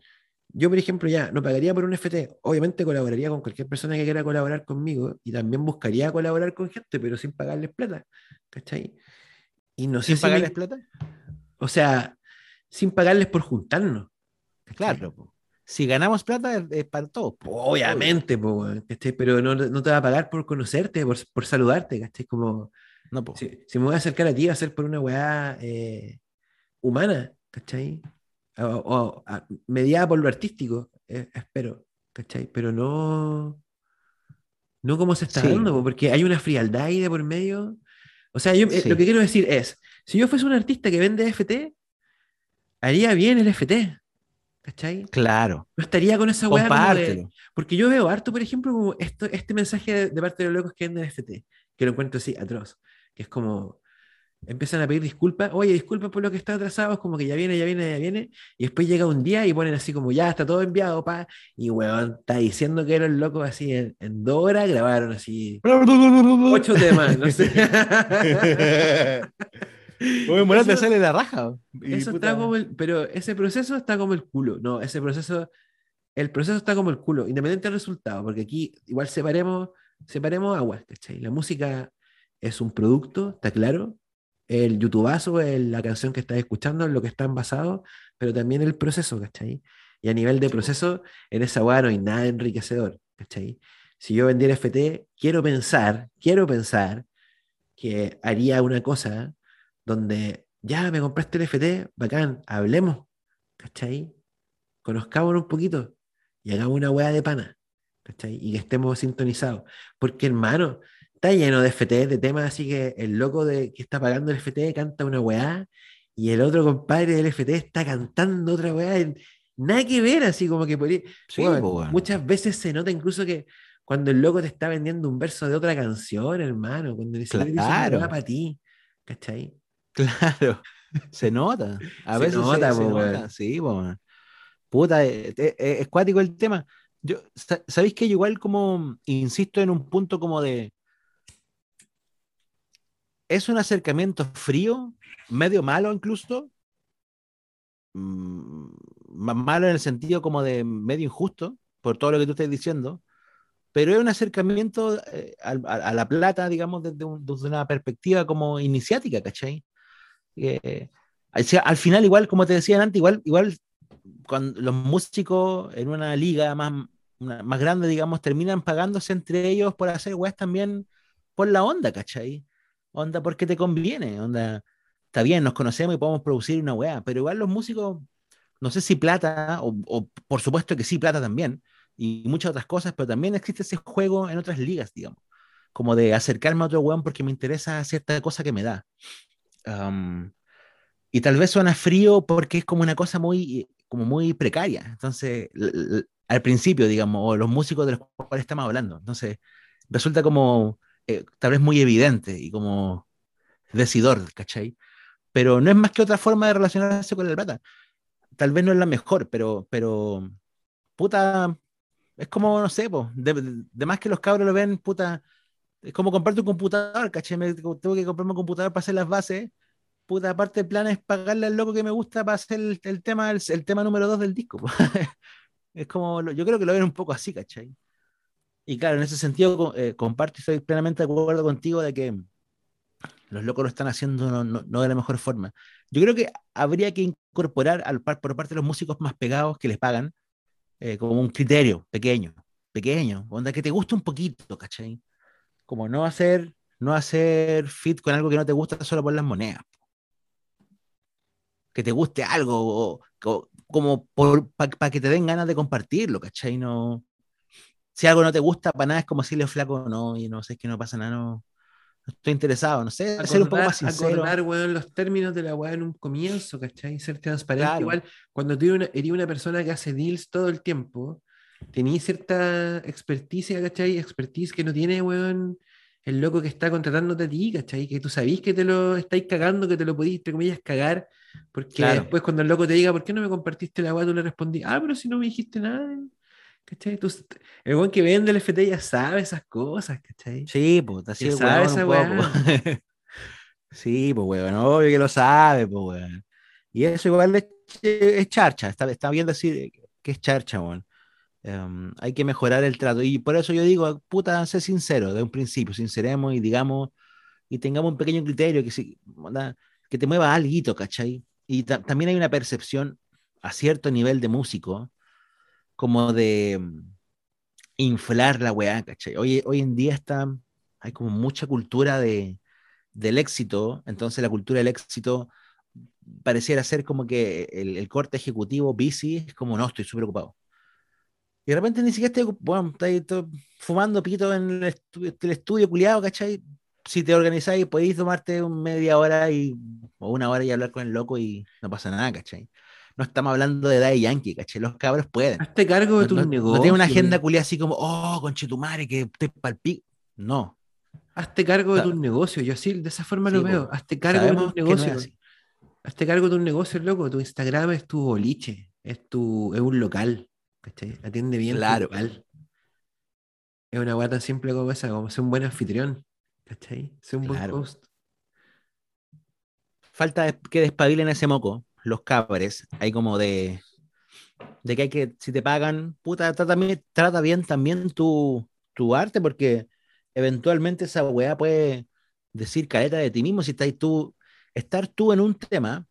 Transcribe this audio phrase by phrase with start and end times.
[0.53, 2.39] yo, por ejemplo, ya no pagaría por un FT.
[2.43, 6.99] Obviamente colaboraría con cualquier persona que quiera colaborar conmigo y también buscaría colaborar con gente,
[7.01, 8.05] pero sin pagarles plata.
[8.51, 8.95] ¿Cachai?
[9.77, 10.79] Y no sé ¿Sin si me- pagarles plata?
[11.59, 12.17] o sea,
[12.69, 14.09] sin pagarles por juntarnos.
[14.65, 14.77] ¿cachai?
[14.77, 15.15] Claro.
[15.15, 15.35] po.
[15.65, 17.35] Si ganamos plata es, para todos.
[17.45, 18.67] Obviamente, po.
[19.17, 22.27] Pero no, no te va a pagar por conocerte, por, por saludarte, ¿cachai?
[22.27, 22.73] Como,
[23.13, 26.19] No, si me voy a acercar a ti, va a ser por una weá eh,
[26.81, 28.01] humana, ¿cachai?
[28.61, 32.47] O, o, a- mediada por lo artístico, eh, espero, ¿cachai?
[32.47, 33.63] Pero no,
[34.83, 35.49] no como se está Sí.
[35.49, 37.77] dando, po, porque hay una frialdad ahí de por medio.
[38.33, 38.89] O sea, yo, eh, Sí.
[38.89, 41.75] lo que quiero decir es, si yo fuese un artista que vende FT,
[42.81, 43.99] haría bien el FT,
[44.63, 45.05] ¿cachai?
[45.11, 45.69] Claro.
[45.77, 46.69] No estaría con esa weá
[47.55, 50.59] porque yo veo harto, por ejemplo, como esto, este mensaje de, de parte de los
[50.59, 51.45] locos que venden FT,
[51.77, 52.79] que lo encuentro así atroz,
[53.15, 53.80] que es como,
[54.47, 57.35] empiezan a pedir disculpas, oye, disculpa por lo que está atrasado, es como que ya
[57.37, 60.29] viene, ya viene, ya viene, y después llega un día y ponen así como, ya
[60.31, 64.43] está todo enviado, pa, y weón, está diciendo que eran locos así, en, en dos
[64.45, 65.61] horas grabaron así,
[66.53, 67.51] ocho temas, no sé.
[70.31, 71.55] Oye, Morán te sale la raja.
[71.83, 74.59] Eso puta- está como el, pero ese proceso está como el culo.
[74.59, 75.51] No, ese proceso,
[76.15, 79.69] el proceso está como el culo, independiente del resultado, porque aquí igual separemos,
[80.07, 81.21] separemos aguas, ¿cachai?
[81.21, 81.91] La música
[82.41, 83.97] es un producto, está claro.
[84.51, 87.83] El youtubazo es la canción que estás escuchando, en lo que están basados,
[88.19, 89.63] pero también el proceso, ¿cachai?
[90.03, 93.61] Y a nivel de proceso, en esa weá no hay nada enriquecedor, ¿cachai?
[93.97, 97.05] Si yo vendiera FT, quiero pensar, quiero pensar
[97.77, 99.33] que haría una cosa
[99.87, 103.07] donde ya me compraste el FT, bacán, hablemos,
[103.57, 104.13] ¿cachai?
[104.83, 105.95] Conozcámonos un poquito
[106.43, 107.57] y hagamos una weá de pana,
[108.03, 108.37] ¿cachai?
[108.43, 109.63] Y que estemos sintonizados.
[110.01, 110.81] Porque, hermano,
[111.21, 114.39] está lleno de FT, de temas así que el loco de, que está pagando el
[114.39, 115.67] FT canta una weá
[116.17, 119.07] y el otro compadre del FT está cantando otra weá.
[119.57, 121.91] Nada que ver, así como que Sí, Weón, po, weón.
[121.93, 123.47] muchas veces se nota incluso que
[123.85, 127.47] cuando el loco te está vendiendo un verso de otra canción, hermano, cuando dice una
[127.47, 127.99] Claro.
[127.99, 128.59] weá para ti,
[129.05, 129.55] ¿cachai?
[129.93, 130.63] Claro,
[131.11, 131.79] se nota.
[132.07, 133.99] A Se veces se- nota, se, po, nota, sí, po, weón.
[134.71, 136.65] Puta, eh, eh, eh, es cuático el tema.
[137.03, 140.73] Yo, sa- ¿sabéis que yo igual como insisto en un punto como de
[143.31, 144.95] es un acercamiento frío,
[145.31, 146.51] medio malo incluso,
[147.95, 148.69] mm,
[149.09, 153.03] malo en el sentido como de medio injusto, por todo lo que tú estás diciendo,
[153.73, 155.55] pero es un acercamiento eh, a,
[155.95, 159.65] la plata, digamos, desde, un- desde una perspectiva como iniciática, ¿cachai?
[160.37, 160.91] Eh,
[161.33, 163.57] al final, igual, como te decía antes, igual, igual
[164.29, 166.73] cuando los músicos en una liga más,
[167.21, 170.87] más grande, digamos, terminan pagándose entre ellos por hacer weas también
[171.35, 172.45] por la onda, ¿cachai?
[172.93, 174.63] Onda porque te conviene, onda.
[175.07, 178.01] Está bien, nos conocemos y podemos producir una wea, pero igual los músicos,
[178.61, 181.63] no sé si plata, o, por supuesto que sí, plata también,
[181.97, 185.19] y muchas otras cosas, pero también existe ese juego en otras ligas, digamos,
[185.73, 188.87] como de acercarme a otro weón porque me interesa cierta cosa que me da.
[191.11, 194.85] Y tal vez suena frío porque es como una cosa muy, como muy precaria.
[194.87, 195.51] Entonces,
[196.29, 198.99] al principio, digamos, o los músicos de los cuales estamos hablando.
[198.99, 199.39] Entonces,
[199.89, 200.79] resulta como
[201.17, 203.07] eh, tal vez muy evidente y como
[203.73, 204.77] decidor, ¿cachai?
[205.33, 207.61] Pero no es más que otra forma de relacionarse con la plata.
[208.37, 210.31] Tal vez no es la mejor, pero, pero,
[210.97, 211.57] puta,
[212.17, 213.35] es como, no sé, po, de,
[213.73, 215.23] de- más que los cabros lo ven, puta,
[215.83, 217.39] es como comprarte un computador, ¿cachai?
[217.39, 219.51] Me- tengo que comprarme un computador para hacer las bases
[220.07, 223.03] puta, aparte el plan es pagarle al loco que me gusta para hacer el, el
[223.03, 224.59] tema, el, el tema número dos del disco.
[225.75, 227.75] es como, yo creo que lo ven un poco así, ¿cachai?
[228.71, 232.15] Y claro, en ese sentido eh, comparto y estoy plenamente de acuerdo contigo de que
[233.31, 235.53] los locos lo están haciendo no, de la mejor forma.
[235.91, 239.59] Yo creo que habría que incorporar al, par- por parte de los músicos más pegados
[239.59, 240.13] que les pagan
[240.81, 242.35] eh, como un criterio pequeño,
[242.73, 245.01] pequeño, que te guste un poquito, ¿cachai?
[245.67, 249.25] Como no hacer, no hacer fit con algo que no te gusta solo por las
[249.25, 249.63] monedas
[251.73, 253.01] que te guste algo,
[253.67, 256.57] como para que te den ganas de compartirlo, ¿cachai?
[256.59, 257.05] No,
[258.01, 260.55] si algo no te gusta para nada es como decirle flaco, no, y no sé,
[260.55, 261.45] es que no pasa nada, no,
[262.07, 264.23] no estoy interesado, no sé, ser un poco Acordar, más sincero.
[264.23, 266.99] acordar, weón, los términos de la weá en un comienzo, ¿cachai?
[266.99, 267.67] Ser transparente.
[267.67, 267.81] Claro.
[267.83, 268.03] Igual,
[268.33, 271.23] cuando tú eres una, una persona que hace deals todo el tiempo,
[271.73, 273.99] tenías cierta experticia, ¿cachai?
[273.99, 275.59] Expertise que no tiene, weón,
[276.05, 277.87] el loco que está contratándote a ti, ¿cachai?
[277.87, 281.09] Que tú sabís que te lo estáis cagando, que te lo podís, entre comillas, cagar,
[281.53, 282.03] porque Claro.
[282.03, 284.07] después cuando el loco te diga, ¿por qué no me compartiste la weá?
[284.07, 285.87] Tú le respondí, ah, pero si no me dijiste nada,
[286.65, 286.97] ¿cachai?
[286.99, 287.09] Tú,
[287.65, 290.47] el weón que vende el FT ya sabe esas cosas, ¿cachai?
[290.47, 292.23] Sí, pues, así Ya sabe esa poco.
[293.71, 296.25] sí, pues, weón, obvio que lo sabe, pues, weón.
[296.73, 297.47] Y eso igual es,
[297.83, 300.85] es charcha, está, está bien decir que es charcha, weón.
[301.43, 303.03] Em, hay que mejorar el trato.
[303.03, 306.91] Y por eso yo digo, puta, sé sincero de un principio, sinceremos y digamos,
[307.49, 308.99] y tengamos un pequeño criterio que, si,
[309.89, 311.25] que te mueva algo, ¿cachai?
[311.47, 312.99] Y ta- también hay una percepción
[313.43, 314.91] a cierto nivel de músico,
[315.81, 316.81] como de mm,
[317.79, 319.17] inflar la weá, ¿cachai?
[319.17, 320.27] Hoy, hoy en día está,
[320.81, 322.39] hay como mucha cultura de,
[322.95, 325.31] del éxito, entonces la cultura del éxito
[326.25, 330.37] pareciera ser como que el, el corte ejecutivo busy es como, no, estoy súper ocupado.
[331.47, 332.73] Y de repente ni siquiera estoy, bueno,
[333.59, 336.43] fumando pito en el, estu- el estudio culiado, ¿cachai?
[336.85, 339.55] Si te organizáis, podéis tomarte media hora y,
[339.99, 342.49] o una hora y hablar con el loco y no pasa nada, ¿cachai?
[343.01, 344.61] No estamos hablando de Daddy Yankee, ¿cachai?
[344.61, 345.41] Los cabros pueden.
[345.41, 346.57] Hazte cargo de No, tus no- negocios.
[346.59, 349.87] no tiene una agenda culiada así como, oh, conchetumare, que estoy pal pico.
[350.17, 350.59] No.
[351.15, 352.45] Hazte cargo de tus negocios.
[352.45, 353.69] Yo así, de esa forma Sí, lo veo.
[353.73, 354.97] Hazte cargo de tus que no negocios.
[354.99, 355.15] así.
[355.83, 357.09] Hazte cargo de tus negocios, loco.
[357.09, 358.71] Tu Instagram es tu boliche.
[358.85, 360.29] Es, tu, es un local.
[360.61, 360.99] ¿cachai?
[361.03, 361.87] Atiende bien Claro.
[361.89, 362.27] tu local.
[363.71, 366.05] Es una tan simple como esa, como ser un buen anfitrión.
[366.45, 366.93] ¿Cachai?
[367.01, 367.53] Ser un Claro.
[367.55, 367.83] buen host.
[369.93, 373.61] falta que despabilen ese moco, los cabres, hay como de,
[374.63, 376.57] de que hay que, si te pagan, puta, trata,
[376.93, 379.69] trata bien también tu, tu arte, porque
[380.15, 381.87] eventualmente esa weá puede
[382.33, 384.15] decir caleta de ti mismo, si estás tú,
[384.55, 385.87] estar tú en un tema,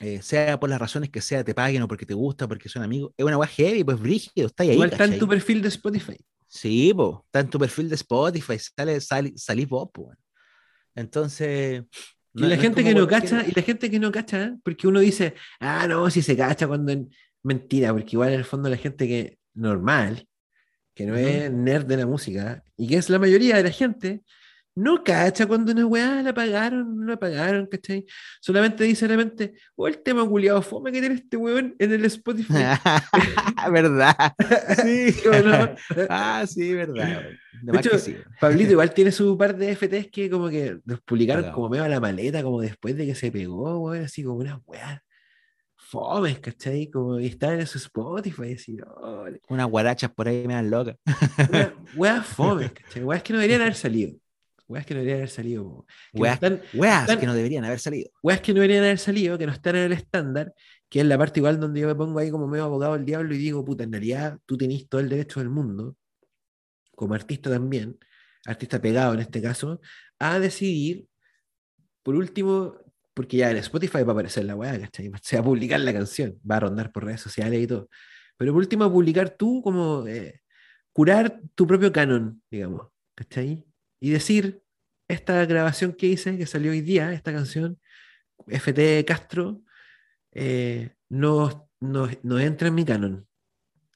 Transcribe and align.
eh, 0.00 0.22
sea 0.22 0.58
por 0.58 0.70
las 0.70 0.80
razones 0.80 1.10
que 1.10 1.20
sea, 1.20 1.44
te 1.44 1.54
paguen 1.54 1.82
o 1.82 1.88
porque 1.88 2.06
te 2.06 2.14
gusta, 2.14 2.48
porque 2.48 2.68
son 2.68 2.82
amigos, 2.82 3.12
es 3.16 3.24
una 3.24 3.38
weá 3.38 3.48
heavy, 3.48 3.84
pues 3.84 4.00
brígido, 4.00 4.46
está 4.46 4.62
ahí, 4.62 4.72
Igual 4.72 4.90
está 4.90 5.04
en 5.04 5.18
tu 5.18 5.28
perfil 5.28 5.62
de 5.62 5.68
Spotify. 5.68 6.16
Sí, 6.48 6.92
po, 6.94 7.22
está 7.26 7.40
en 7.40 7.50
tu 7.50 7.58
perfil 7.58 7.88
de 7.88 7.94
Spotify, 7.94 8.58
sale, 8.58 9.00
sale, 9.00 9.32
salís 9.36 9.68
vos, 9.68 9.88
po. 9.92 10.12
Entonces... 10.94 11.84
Y 12.34 12.42
no- 12.42 12.48
la 12.48 12.56
no 12.56 12.62
gente 12.62 12.82
que 12.84 12.94
no 12.94 13.06
cualquier- 13.08 13.30
cacha, 13.40 13.48
y 13.48 13.52
la 13.52 13.62
gente 13.62 13.90
que 13.90 13.98
no 13.98 14.10
cacha, 14.12 14.56
porque 14.64 14.86
uno 14.88 15.00
dice, 15.00 15.34
ah, 15.60 15.86
no, 15.88 16.08
si 16.10 16.22
se 16.22 16.36
cacha 16.36 16.66
cuando. 16.66 16.92
en-". 16.92 17.10
Mentira, 17.42 17.92
porque 17.92 18.10
igual 18.12 18.32
en 18.32 18.38
el 18.38 18.44
fondo 18.44 18.68
la 18.68 18.76
gente 18.76 19.06
que 19.08 19.38
normal, 19.54 20.26
que 20.94 21.06
no 21.06 21.16
es 21.16 21.50
nerd 21.50 21.86
de 21.86 21.96
la 21.96 22.06
música, 22.06 22.62
y 22.76 22.86
que 22.88 22.96
es 22.96 23.10
la 23.10 23.18
mayoría 23.18 23.56
de 23.56 23.64
la 23.64 23.70
gente, 23.70 24.22
no 24.74 25.04
cacha 25.04 25.46
cuando 25.46 25.72
una 25.72 25.86
weá 25.86 26.22
la 26.22 26.32
pagaron, 26.32 26.98
no 27.00 27.06
la 27.06 27.16
pagaron, 27.18 27.66
¿cachai? 27.66 28.06
Solamente 28.40 28.84
dice 28.84 29.06
realmente, 29.06 29.52
oh, 29.76 29.86
el 29.88 29.98
tema 30.02 30.26
culiado 30.26 30.62
fome 30.62 30.90
que 30.92 31.00
tiene 31.00 31.16
este 31.16 31.36
weón 31.36 31.74
en 31.78 31.92
el 31.92 32.04
Spotify. 32.06 32.54
verdad. 33.70 34.16
Sí. 34.82 35.12
¿Sí 35.12 35.28
o 35.28 35.42
no? 35.42 35.74
ah, 36.08 36.44
sí, 36.48 36.72
verdad. 36.74 37.22
De 37.62 37.72
De 37.72 37.72
que 37.72 37.78
hecho, 37.88 37.98
sí. 37.98 38.16
Pablito 38.40 38.72
igual 38.72 38.92
tiene 38.94 39.12
su 39.12 39.36
par 39.36 39.56
de 39.56 39.76
FTs 39.76 40.08
que 40.10 40.30
como 40.30 40.48
que 40.48 40.78
los 40.84 41.00
publicaron 41.02 41.52
como 41.52 41.68
medio 41.68 41.84
a 41.84 41.88
la 41.88 42.00
maleta, 42.00 42.42
como 42.42 42.60
después 42.60 42.96
de 42.96 43.06
que 43.06 43.14
se 43.14 43.30
pegó, 43.30 43.78
weón, 43.78 44.04
así 44.04 44.22
como 44.24 44.38
unas 44.38 44.58
weas 44.66 45.00
fomes, 45.76 46.38
¿cachai? 46.40 46.88
Como 46.90 47.18
que 47.18 47.26
estaban 47.26 47.60
en 47.60 47.66
su 47.66 47.76
Spotify, 47.76 48.54
así, 48.54 48.78
oh, 49.02 49.26
Unas 49.50 49.66
guarachas 49.68 50.10
por 50.10 50.26
ahí 50.26 50.46
me 50.46 50.54
dan 50.54 50.70
loca. 50.70 50.96
una- 51.50 51.74
weas 51.96 52.26
fomes, 52.26 52.72
¿cachai? 52.72 53.04
Weas 53.04 53.22
que 53.22 53.32
no 53.34 53.38
deberían 53.38 53.60
haber 53.60 53.74
salido. 53.74 54.14
Weas 54.72 54.86
que 54.86 54.94
no 54.94 55.00
deberían 55.00 55.18
haber 55.18 55.30
salido. 55.30 55.86
Que 56.12 56.18
no 56.18 56.22
Weas, 56.22 56.34
están- 56.34 56.60
weas 56.74 57.00
están- 57.02 57.20
que 57.20 57.26
no 57.26 57.34
deberían 57.34 57.64
haber 57.64 57.78
salido. 57.78 58.10
weas 58.22 58.40
que 58.40 58.52
no 58.52 58.60
deberían 58.60 58.84
haber 58.84 58.98
salido, 58.98 59.38
que 59.38 59.46
no 59.46 59.52
están 59.52 59.76
en 59.76 59.82
el 59.84 59.92
estándar, 59.92 60.52
que 60.88 61.00
es 61.00 61.06
la 61.06 61.16
parte 61.18 61.40
igual 61.40 61.60
donde 61.60 61.80
yo 61.80 61.86
me 61.88 61.94
pongo 61.94 62.18
ahí 62.18 62.30
como 62.30 62.46
medio 62.48 62.64
abogado 62.64 62.94
del 62.94 63.04
diablo 63.04 63.34
y 63.34 63.38
digo, 63.38 63.64
puta, 63.64 63.84
en 63.84 63.92
realidad 63.92 64.38
tú 64.46 64.56
tenés 64.58 64.88
todo 64.88 65.00
el 65.00 65.08
derecho 65.08 65.40
del 65.40 65.48
mundo 65.50 65.96
como 66.94 67.14
artista 67.14 67.50
también, 67.50 67.98
artista 68.46 68.80
pegado 68.80 69.14
en 69.14 69.20
este 69.20 69.40
caso, 69.40 69.80
a 70.18 70.38
decidir, 70.38 71.06
por 72.02 72.14
último, 72.14 72.76
porque 73.14 73.36
ya 73.38 73.50
en 73.50 73.56
Spotify 73.58 74.02
va 74.02 74.10
a 74.10 74.12
aparecer 74.12 74.44
la 74.44 74.54
weá, 74.56 74.78
¿cachai? 74.80 75.10
Se 75.22 75.36
va 75.36 75.40
a 75.40 75.44
publicar 75.44 75.80
la 75.80 75.92
canción, 75.92 76.38
va 76.48 76.56
a 76.56 76.60
rondar 76.60 76.92
por 76.92 77.04
redes 77.04 77.20
sociales 77.20 77.60
y 77.62 77.66
todo. 77.66 77.88
Pero 78.36 78.52
por 78.52 78.60
último, 78.62 78.90
publicar 78.92 79.30
tú 79.30 79.60
como 79.62 80.06
eh, 80.06 80.40
curar 80.92 81.40
tu 81.54 81.66
propio 81.66 81.92
canon, 81.92 82.42
digamos, 82.50 82.88
¿cachai? 83.14 83.64
Y 84.00 84.10
decir, 84.10 84.61
esta 85.12 85.44
grabación 85.46 85.92
que 85.92 86.06
hice, 86.06 86.36
que 86.36 86.46
salió 86.46 86.70
hoy 86.72 86.80
día, 86.80 87.12
esta 87.12 87.32
canción, 87.32 87.78
FT 88.46 89.04
Castro, 89.04 89.62
eh, 90.32 90.94
no, 91.08 91.68
no, 91.80 92.08
no 92.22 92.38
entra 92.38 92.68
en 92.68 92.74
mi 92.74 92.84
canon. 92.84 93.26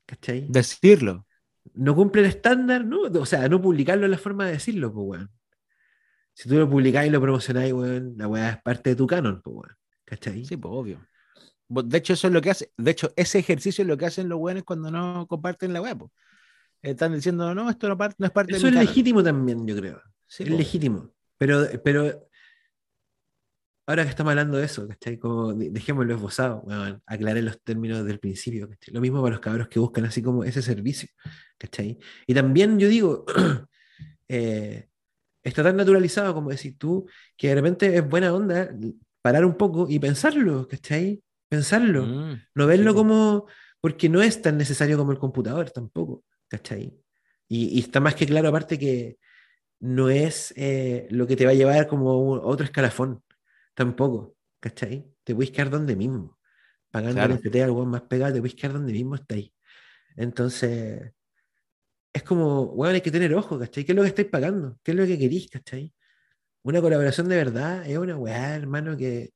¿Cachai? 0.06 0.46
Decirlo. 0.48 1.26
No 1.74 1.94
cumple 1.96 2.22
el 2.22 2.28
estándar, 2.28 2.84
¿no? 2.84 3.02
O 3.02 3.26
sea, 3.26 3.48
no 3.48 3.60
publicarlo 3.60 4.04
es 4.06 4.10
la 4.10 4.18
forma 4.18 4.46
de 4.46 4.52
decirlo, 4.52 4.92
pues, 4.92 5.06
weón. 5.06 5.30
Si 6.32 6.48
tú 6.48 6.56
lo 6.56 6.68
publicáis 6.68 7.08
y 7.08 7.12
lo 7.12 7.20
promocionáis, 7.20 7.72
weón, 7.72 8.14
la 8.16 8.28
weá 8.28 8.50
es 8.50 8.62
parte 8.62 8.90
de 8.90 8.96
tu 8.96 9.06
canon, 9.06 9.40
pues, 9.42 9.56
weón. 9.56 9.76
¿Cachai? 10.04 10.44
Sí, 10.44 10.56
pues 10.56 10.72
obvio. 10.72 11.06
De 11.68 11.98
hecho, 11.98 12.12
eso 12.12 12.28
es 12.28 12.32
lo 12.32 12.40
que 12.40 12.50
hace. 12.50 12.70
De 12.76 12.92
hecho, 12.92 13.12
ese 13.16 13.40
ejercicio 13.40 13.82
es 13.82 13.88
lo 13.88 13.96
que 13.96 14.06
hacen 14.06 14.28
los 14.28 14.38
weones 14.38 14.62
cuando 14.62 14.90
no 14.90 15.26
comparten 15.26 15.72
la 15.72 15.80
web. 15.82 16.08
Están 16.82 17.14
diciendo, 17.14 17.52
no, 17.54 17.68
esto 17.68 17.88
no, 17.88 17.96
no 17.96 18.26
es 18.26 18.30
parte 18.32 18.54
Eso 18.54 18.66
de 18.66 18.72
mi 18.72 18.78
es 18.78 18.80
canon". 18.80 18.86
legítimo 18.86 19.22
también, 19.24 19.66
yo 19.66 19.76
creo. 19.76 20.00
Sí, 20.26 20.42
es 20.44 20.50
legítimo. 20.50 21.12
Pero, 21.38 21.66
pero 21.84 22.28
ahora 23.86 24.02
que 24.04 24.10
estamos 24.10 24.30
hablando 24.32 24.58
de 24.58 24.64
eso, 24.64 24.86
¿cachai? 24.88 25.18
Como 25.18 25.54
de- 25.54 25.70
dejémoslo 25.70 26.14
esbozado, 26.14 26.60
weón, 26.64 27.02
aclaré 27.06 27.42
los 27.42 27.60
términos 27.62 28.04
del 28.04 28.18
principio, 28.18 28.68
¿cachai? 28.68 28.92
Lo 28.94 29.00
mismo 29.00 29.22
para 29.22 29.32
los 29.36 29.40
cabros 29.40 29.68
que 29.68 29.78
buscan 29.78 30.04
así 30.04 30.22
como 30.22 30.44
ese 30.44 30.62
servicio, 30.62 31.08
¿cachai? 31.58 31.98
Y 32.26 32.34
también 32.34 32.78
yo 32.78 32.88
digo, 32.88 33.24
eh, 34.28 34.88
está 35.44 35.62
tan 35.62 35.76
naturalizado 35.76 36.34
como 36.34 36.50
decir 36.50 36.76
tú, 36.78 37.06
que 37.36 37.48
de 37.48 37.54
repente 37.54 37.96
es 37.96 38.08
buena 38.08 38.34
onda 38.34 38.70
parar 39.22 39.44
un 39.44 39.56
poco 39.56 39.86
y 39.88 39.98
pensarlo, 39.98 40.66
¿cachai? 40.68 41.22
Pensarlo. 41.48 42.04
Mm, 42.06 42.34
No 42.54 42.66
verlo 42.66 42.90
sí, 42.90 42.96
como, 42.96 43.46
porque 43.80 44.08
no 44.08 44.20
es 44.22 44.42
tan 44.42 44.58
necesario 44.58 44.98
como 44.98 45.12
el 45.12 45.18
computador 45.18 45.70
tampoco, 45.70 46.24
¿cachai? 46.48 46.92
Y, 47.48 47.78
y 47.78 47.80
está 47.80 48.00
más 48.00 48.16
que 48.16 48.26
claro 48.26 48.48
aparte 48.48 48.78
que 48.78 49.18
no 49.80 50.10
es 50.10 50.52
eh, 50.56 51.06
lo 51.10 51.26
que 51.26 51.36
te 51.36 51.44
va 51.46 51.52
a 51.52 51.54
llevar 51.54 51.86
como 51.88 52.32
otro 52.42 52.64
escalafón, 52.64 53.22
tampoco, 53.74 54.36
¿cachai? 54.60 55.12
Te 55.24 55.34
puedes 55.34 55.50
quedar 55.52 55.70
donde 55.70 55.96
mismo, 55.96 56.38
pagando 56.90 57.26
el 57.26 57.32
FT 57.32 57.62
al 57.64 57.72
más 57.86 58.02
pegado, 58.04 58.34
te 58.34 58.40
puedes 58.40 58.54
quedar 58.56 58.74
donde 58.74 58.92
mismo 58.94 59.16
estáis. 59.16 59.52
Entonces, 60.16 61.12
es 62.12 62.22
como, 62.22 62.66
bueno, 62.68 62.94
hay 62.94 63.00
que 63.00 63.10
tener 63.10 63.34
ojo, 63.34 63.58
¿cachai? 63.58 63.84
¿Qué 63.84 63.92
es 63.92 63.96
lo 63.96 64.02
que 64.02 64.08
estáis 64.08 64.28
pagando? 64.28 64.78
¿Qué 64.82 64.92
es 64.92 64.96
lo 64.96 65.06
que 65.06 65.18
queréis, 65.18 65.48
¿cachai? 65.50 65.92
Una 66.64 66.80
colaboración 66.82 67.28
de 67.28 67.36
verdad 67.36 67.86
es 67.88 67.98
una 67.98 68.16
weá, 68.18 68.56
hermano, 68.56 68.96
que 68.96 69.32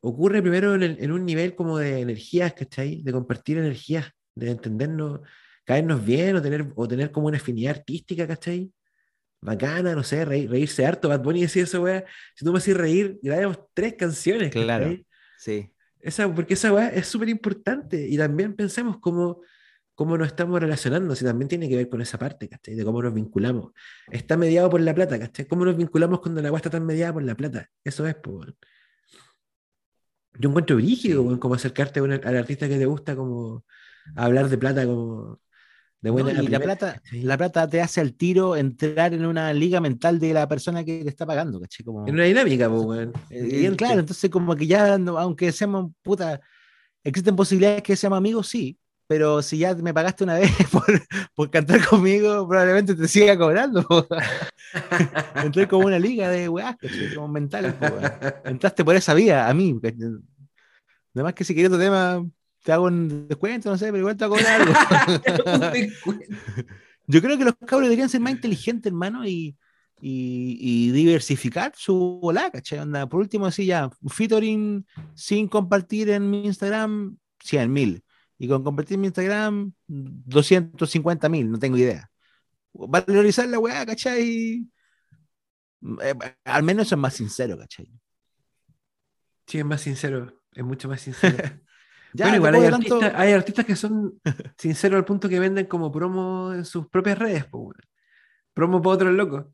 ocurre 0.00 0.42
primero 0.42 0.74
en, 0.76 0.84
el- 0.84 0.98
en 1.04 1.12
un 1.12 1.26
nivel 1.26 1.56
como 1.56 1.78
de 1.78 2.00
energías, 2.00 2.54
¿cachai? 2.54 3.02
De 3.04 3.12
compartir 3.12 3.58
energías, 3.58 4.12
de 4.36 4.50
entendernos, 4.52 5.20
caernos 5.64 6.04
bien 6.06 6.36
o 6.36 6.42
tener, 6.42 6.72
o 6.76 6.88
tener 6.88 7.12
como 7.12 7.28
una 7.28 7.38
afinidad 7.38 7.76
artística, 7.78 8.26
¿cachai? 8.28 8.72
Bacana, 9.46 9.94
no 9.94 10.02
sé, 10.02 10.24
reír- 10.26 10.50
reírse 10.50 10.84
harto. 10.84 11.08
Bad 11.08 11.22
Bunny 11.22 11.42
decía 11.42 11.62
eso, 11.62 11.80
weá. 11.82 12.04
Si 12.34 12.44
tú 12.44 12.50
me 12.50 12.58
haces 12.58 12.76
reír, 12.76 13.20
grabemos 13.22 13.60
tres 13.74 13.94
canciones, 13.94 14.50
Claro. 14.50 14.96
Sí. 15.38 15.70
Esa, 16.00 16.32
porque 16.34 16.54
esa 16.54 16.72
weá 16.72 16.88
es 16.88 17.06
súper 17.06 17.28
importante. 17.28 18.08
Y 18.08 18.16
también 18.16 18.54
pensemos 18.54 18.98
cómo, 18.98 19.42
cómo 19.94 20.18
nos 20.18 20.26
estamos 20.26 20.58
relacionando, 20.60 21.14
si 21.14 21.24
también 21.24 21.48
tiene 21.48 21.68
que 21.68 21.76
ver 21.76 21.88
con 21.88 22.00
esa 22.02 22.18
parte, 22.18 22.48
¿cachai? 22.48 22.74
De 22.74 22.84
cómo 22.84 23.00
nos 23.00 23.14
vinculamos. 23.14 23.72
Está 24.10 24.36
mediado 24.36 24.68
por 24.68 24.80
la 24.80 24.92
plata, 24.94 25.16
¿cachai? 25.18 25.46
¿Cómo 25.46 25.64
nos 25.64 25.76
vinculamos 25.76 26.18
cuando 26.20 26.42
la 26.42 26.50
weá 26.50 26.58
está 26.58 26.70
tan 26.70 26.84
mediada 26.84 27.12
por 27.12 27.22
la 27.22 27.36
plata? 27.36 27.70
Eso 27.84 28.04
es, 28.04 28.16
pues. 28.16 28.48
Yo 30.38 30.48
encuentro 30.50 30.74
brígido, 30.76 31.30
Sí. 31.32 31.38
como 31.38 31.54
acercarte 31.54 32.00
a 32.00 32.02
un- 32.02 32.12
al 32.12 32.36
artista 32.36 32.68
que 32.68 32.78
te 32.78 32.86
gusta, 32.86 33.14
como 33.14 33.64
hablar 34.16 34.48
de 34.48 34.58
plata, 34.58 34.84
como 34.84 35.40
de 36.00 36.10
No, 36.10 36.12
buena 36.12 36.42
y 36.42 36.46
la 36.48 36.60
plata, 36.60 37.02
la 37.12 37.36
plata 37.38 37.68
te 37.68 37.80
hace 37.80 38.00
al 38.00 38.14
tiro 38.14 38.54
entrar 38.56 39.14
en 39.14 39.24
una 39.26 39.52
liga 39.52 39.80
mental 39.80 40.18
de 40.20 40.32
la 40.34 40.46
persona 40.46 40.84
que 40.84 41.02
te 41.02 41.08
está 41.08 41.26
pagando, 41.26 41.60
¿cachai? 41.60 41.84
Como, 41.84 42.06
En 42.06 42.14
una 42.14 42.24
dinámica, 42.24 42.68
pues, 42.68 43.08
eh, 43.30 43.38
Evidente. 43.38 43.76
claro, 43.76 44.00
entonces 44.00 44.30
como 44.30 44.54
que 44.54 44.66
ya, 44.66 44.98
no- 44.98 45.18
aunque 45.18 45.50
seamos 45.52 45.90
puta, 46.02 46.40
existen 47.02 47.34
posibilidades 47.36 47.82
que 47.82 47.96
seamos 47.96 48.18
amigos, 48.18 48.48
sí, 48.48 48.78
pero 49.08 49.40
si 49.42 49.58
ya 49.58 49.74
me 49.74 49.94
pagaste 49.94 50.24
una 50.24 50.34
vez 50.38 50.50
por, 50.70 50.84
por 51.34 51.50
cantar 51.50 51.84
conmigo, 51.86 52.46
probablemente 52.48 52.94
te 52.94 53.08
siga 53.08 53.36
cobrando. 53.38 53.82
po. 53.82 54.06
Entré 55.44 55.68
como 55.68 55.86
una 55.86 55.98
liga 55.98 56.28
de 56.28 56.50
¿cachai? 56.80 57.14
Como 57.14 57.32
po, 57.32 57.86
weón. 57.86 58.12
Entraste 58.44 58.84
por 58.84 58.96
esa 58.96 59.14
vía, 59.14 59.48
a 59.48 59.54
mí. 59.54 59.78
Además 61.14 61.34
que 61.34 61.44
si 61.44 61.54
quieres 61.54 61.72
otro 61.72 61.82
tema, 61.82 62.24
te 62.66 62.72
hago 62.72 62.86
un 62.86 63.28
descuento, 63.28 63.70
no 63.70 63.78
sé, 63.78 63.86
pero 63.86 63.98
igual 63.98 64.16
te 64.16 64.26
cobrar 64.26 64.60
algo. 64.60 64.72
Yo 67.06 67.22
creo 67.22 67.38
que 67.38 67.44
los 67.44 67.54
cabros 67.64 67.82
deberían 67.82 68.08
ser 68.08 68.20
más 68.20 68.32
inteligentes, 68.32 68.90
hermano, 68.90 69.24
y, 69.24 69.56
y, 70.00 70.58
y 70.60 70.90
diversificar 70.90 71.72
su 71.76 72.18
bola, 72.20 72.50
¿cachai? 72.50 72.80
Onda, 72.80 73.08
por 73.08 73.20
último, 73.20 73.46
así 73.46 73.66
ya, 73.66 73.88
un 74.00 74.10
featuring 74.10 74.84
sin 75.14 75.46
compartir 75.46 76.10
en 76.10 76.28
mi 76.28 76.44
Instagram, 76.44 77.16
100 77.38 77.72
mil. 77.72 78.02
Y 78.36 78.48
con 78.48 78.64
compartir 78.64 78.96
en 78.96 79.02
mi 79.02 79.06
Instagram, 79.06 79.72
250 79.86 81.28
mil, 81.28 81.48
no 81.48 81.60
tengo 81.60 81.76
idea. 81.76 82.10
Valorizar 82.72 83.46
la 83.46 83.60
weá, 83.60 83.86
¿cachai? 83.86 84.66
Eh, 86.02 86.14
al 86.42 86.64
menos 86.64 86.88
eso 86.88 86.96
es 86.96 87.00
más 87.00 87.14
sincero, 87.14 87.56
¿cachai? 87.56 87.88
Sí, 89.46 89.58
es 89.60 89.64
más 89.64 89.82
sincero, 89.82 90.42
es 90.50 90.64
mucho 90.64 90.88
más 90.88 91.00
sincero. 91.00 91.36
Ya, 92.16 92.38
bueno, 92.38 92.58
igual 92.58 92.64
hay 92.64 92.70
tanto- 92.70 93.00
hay 93.14 93.32
artistas 93.32 93.64
que 93.64 93.76
son 93.76 94.20
sinceros 94.58 94.96
al 94.98 95.04
punto 95.04 95.28
que 95.28 95.38
venden 95.38 95.66
como 95.66 95.92
promo 95.92 96.52
en 96.54 96.64
sus 96.64 96.88
propias 96.88 97.18
redes, 97.18 97.44
pues, 97.46 97.76
promo 98.54 98.80
para 98.82 98.94
otros 98.94 99.12
locos. 99.14 99.46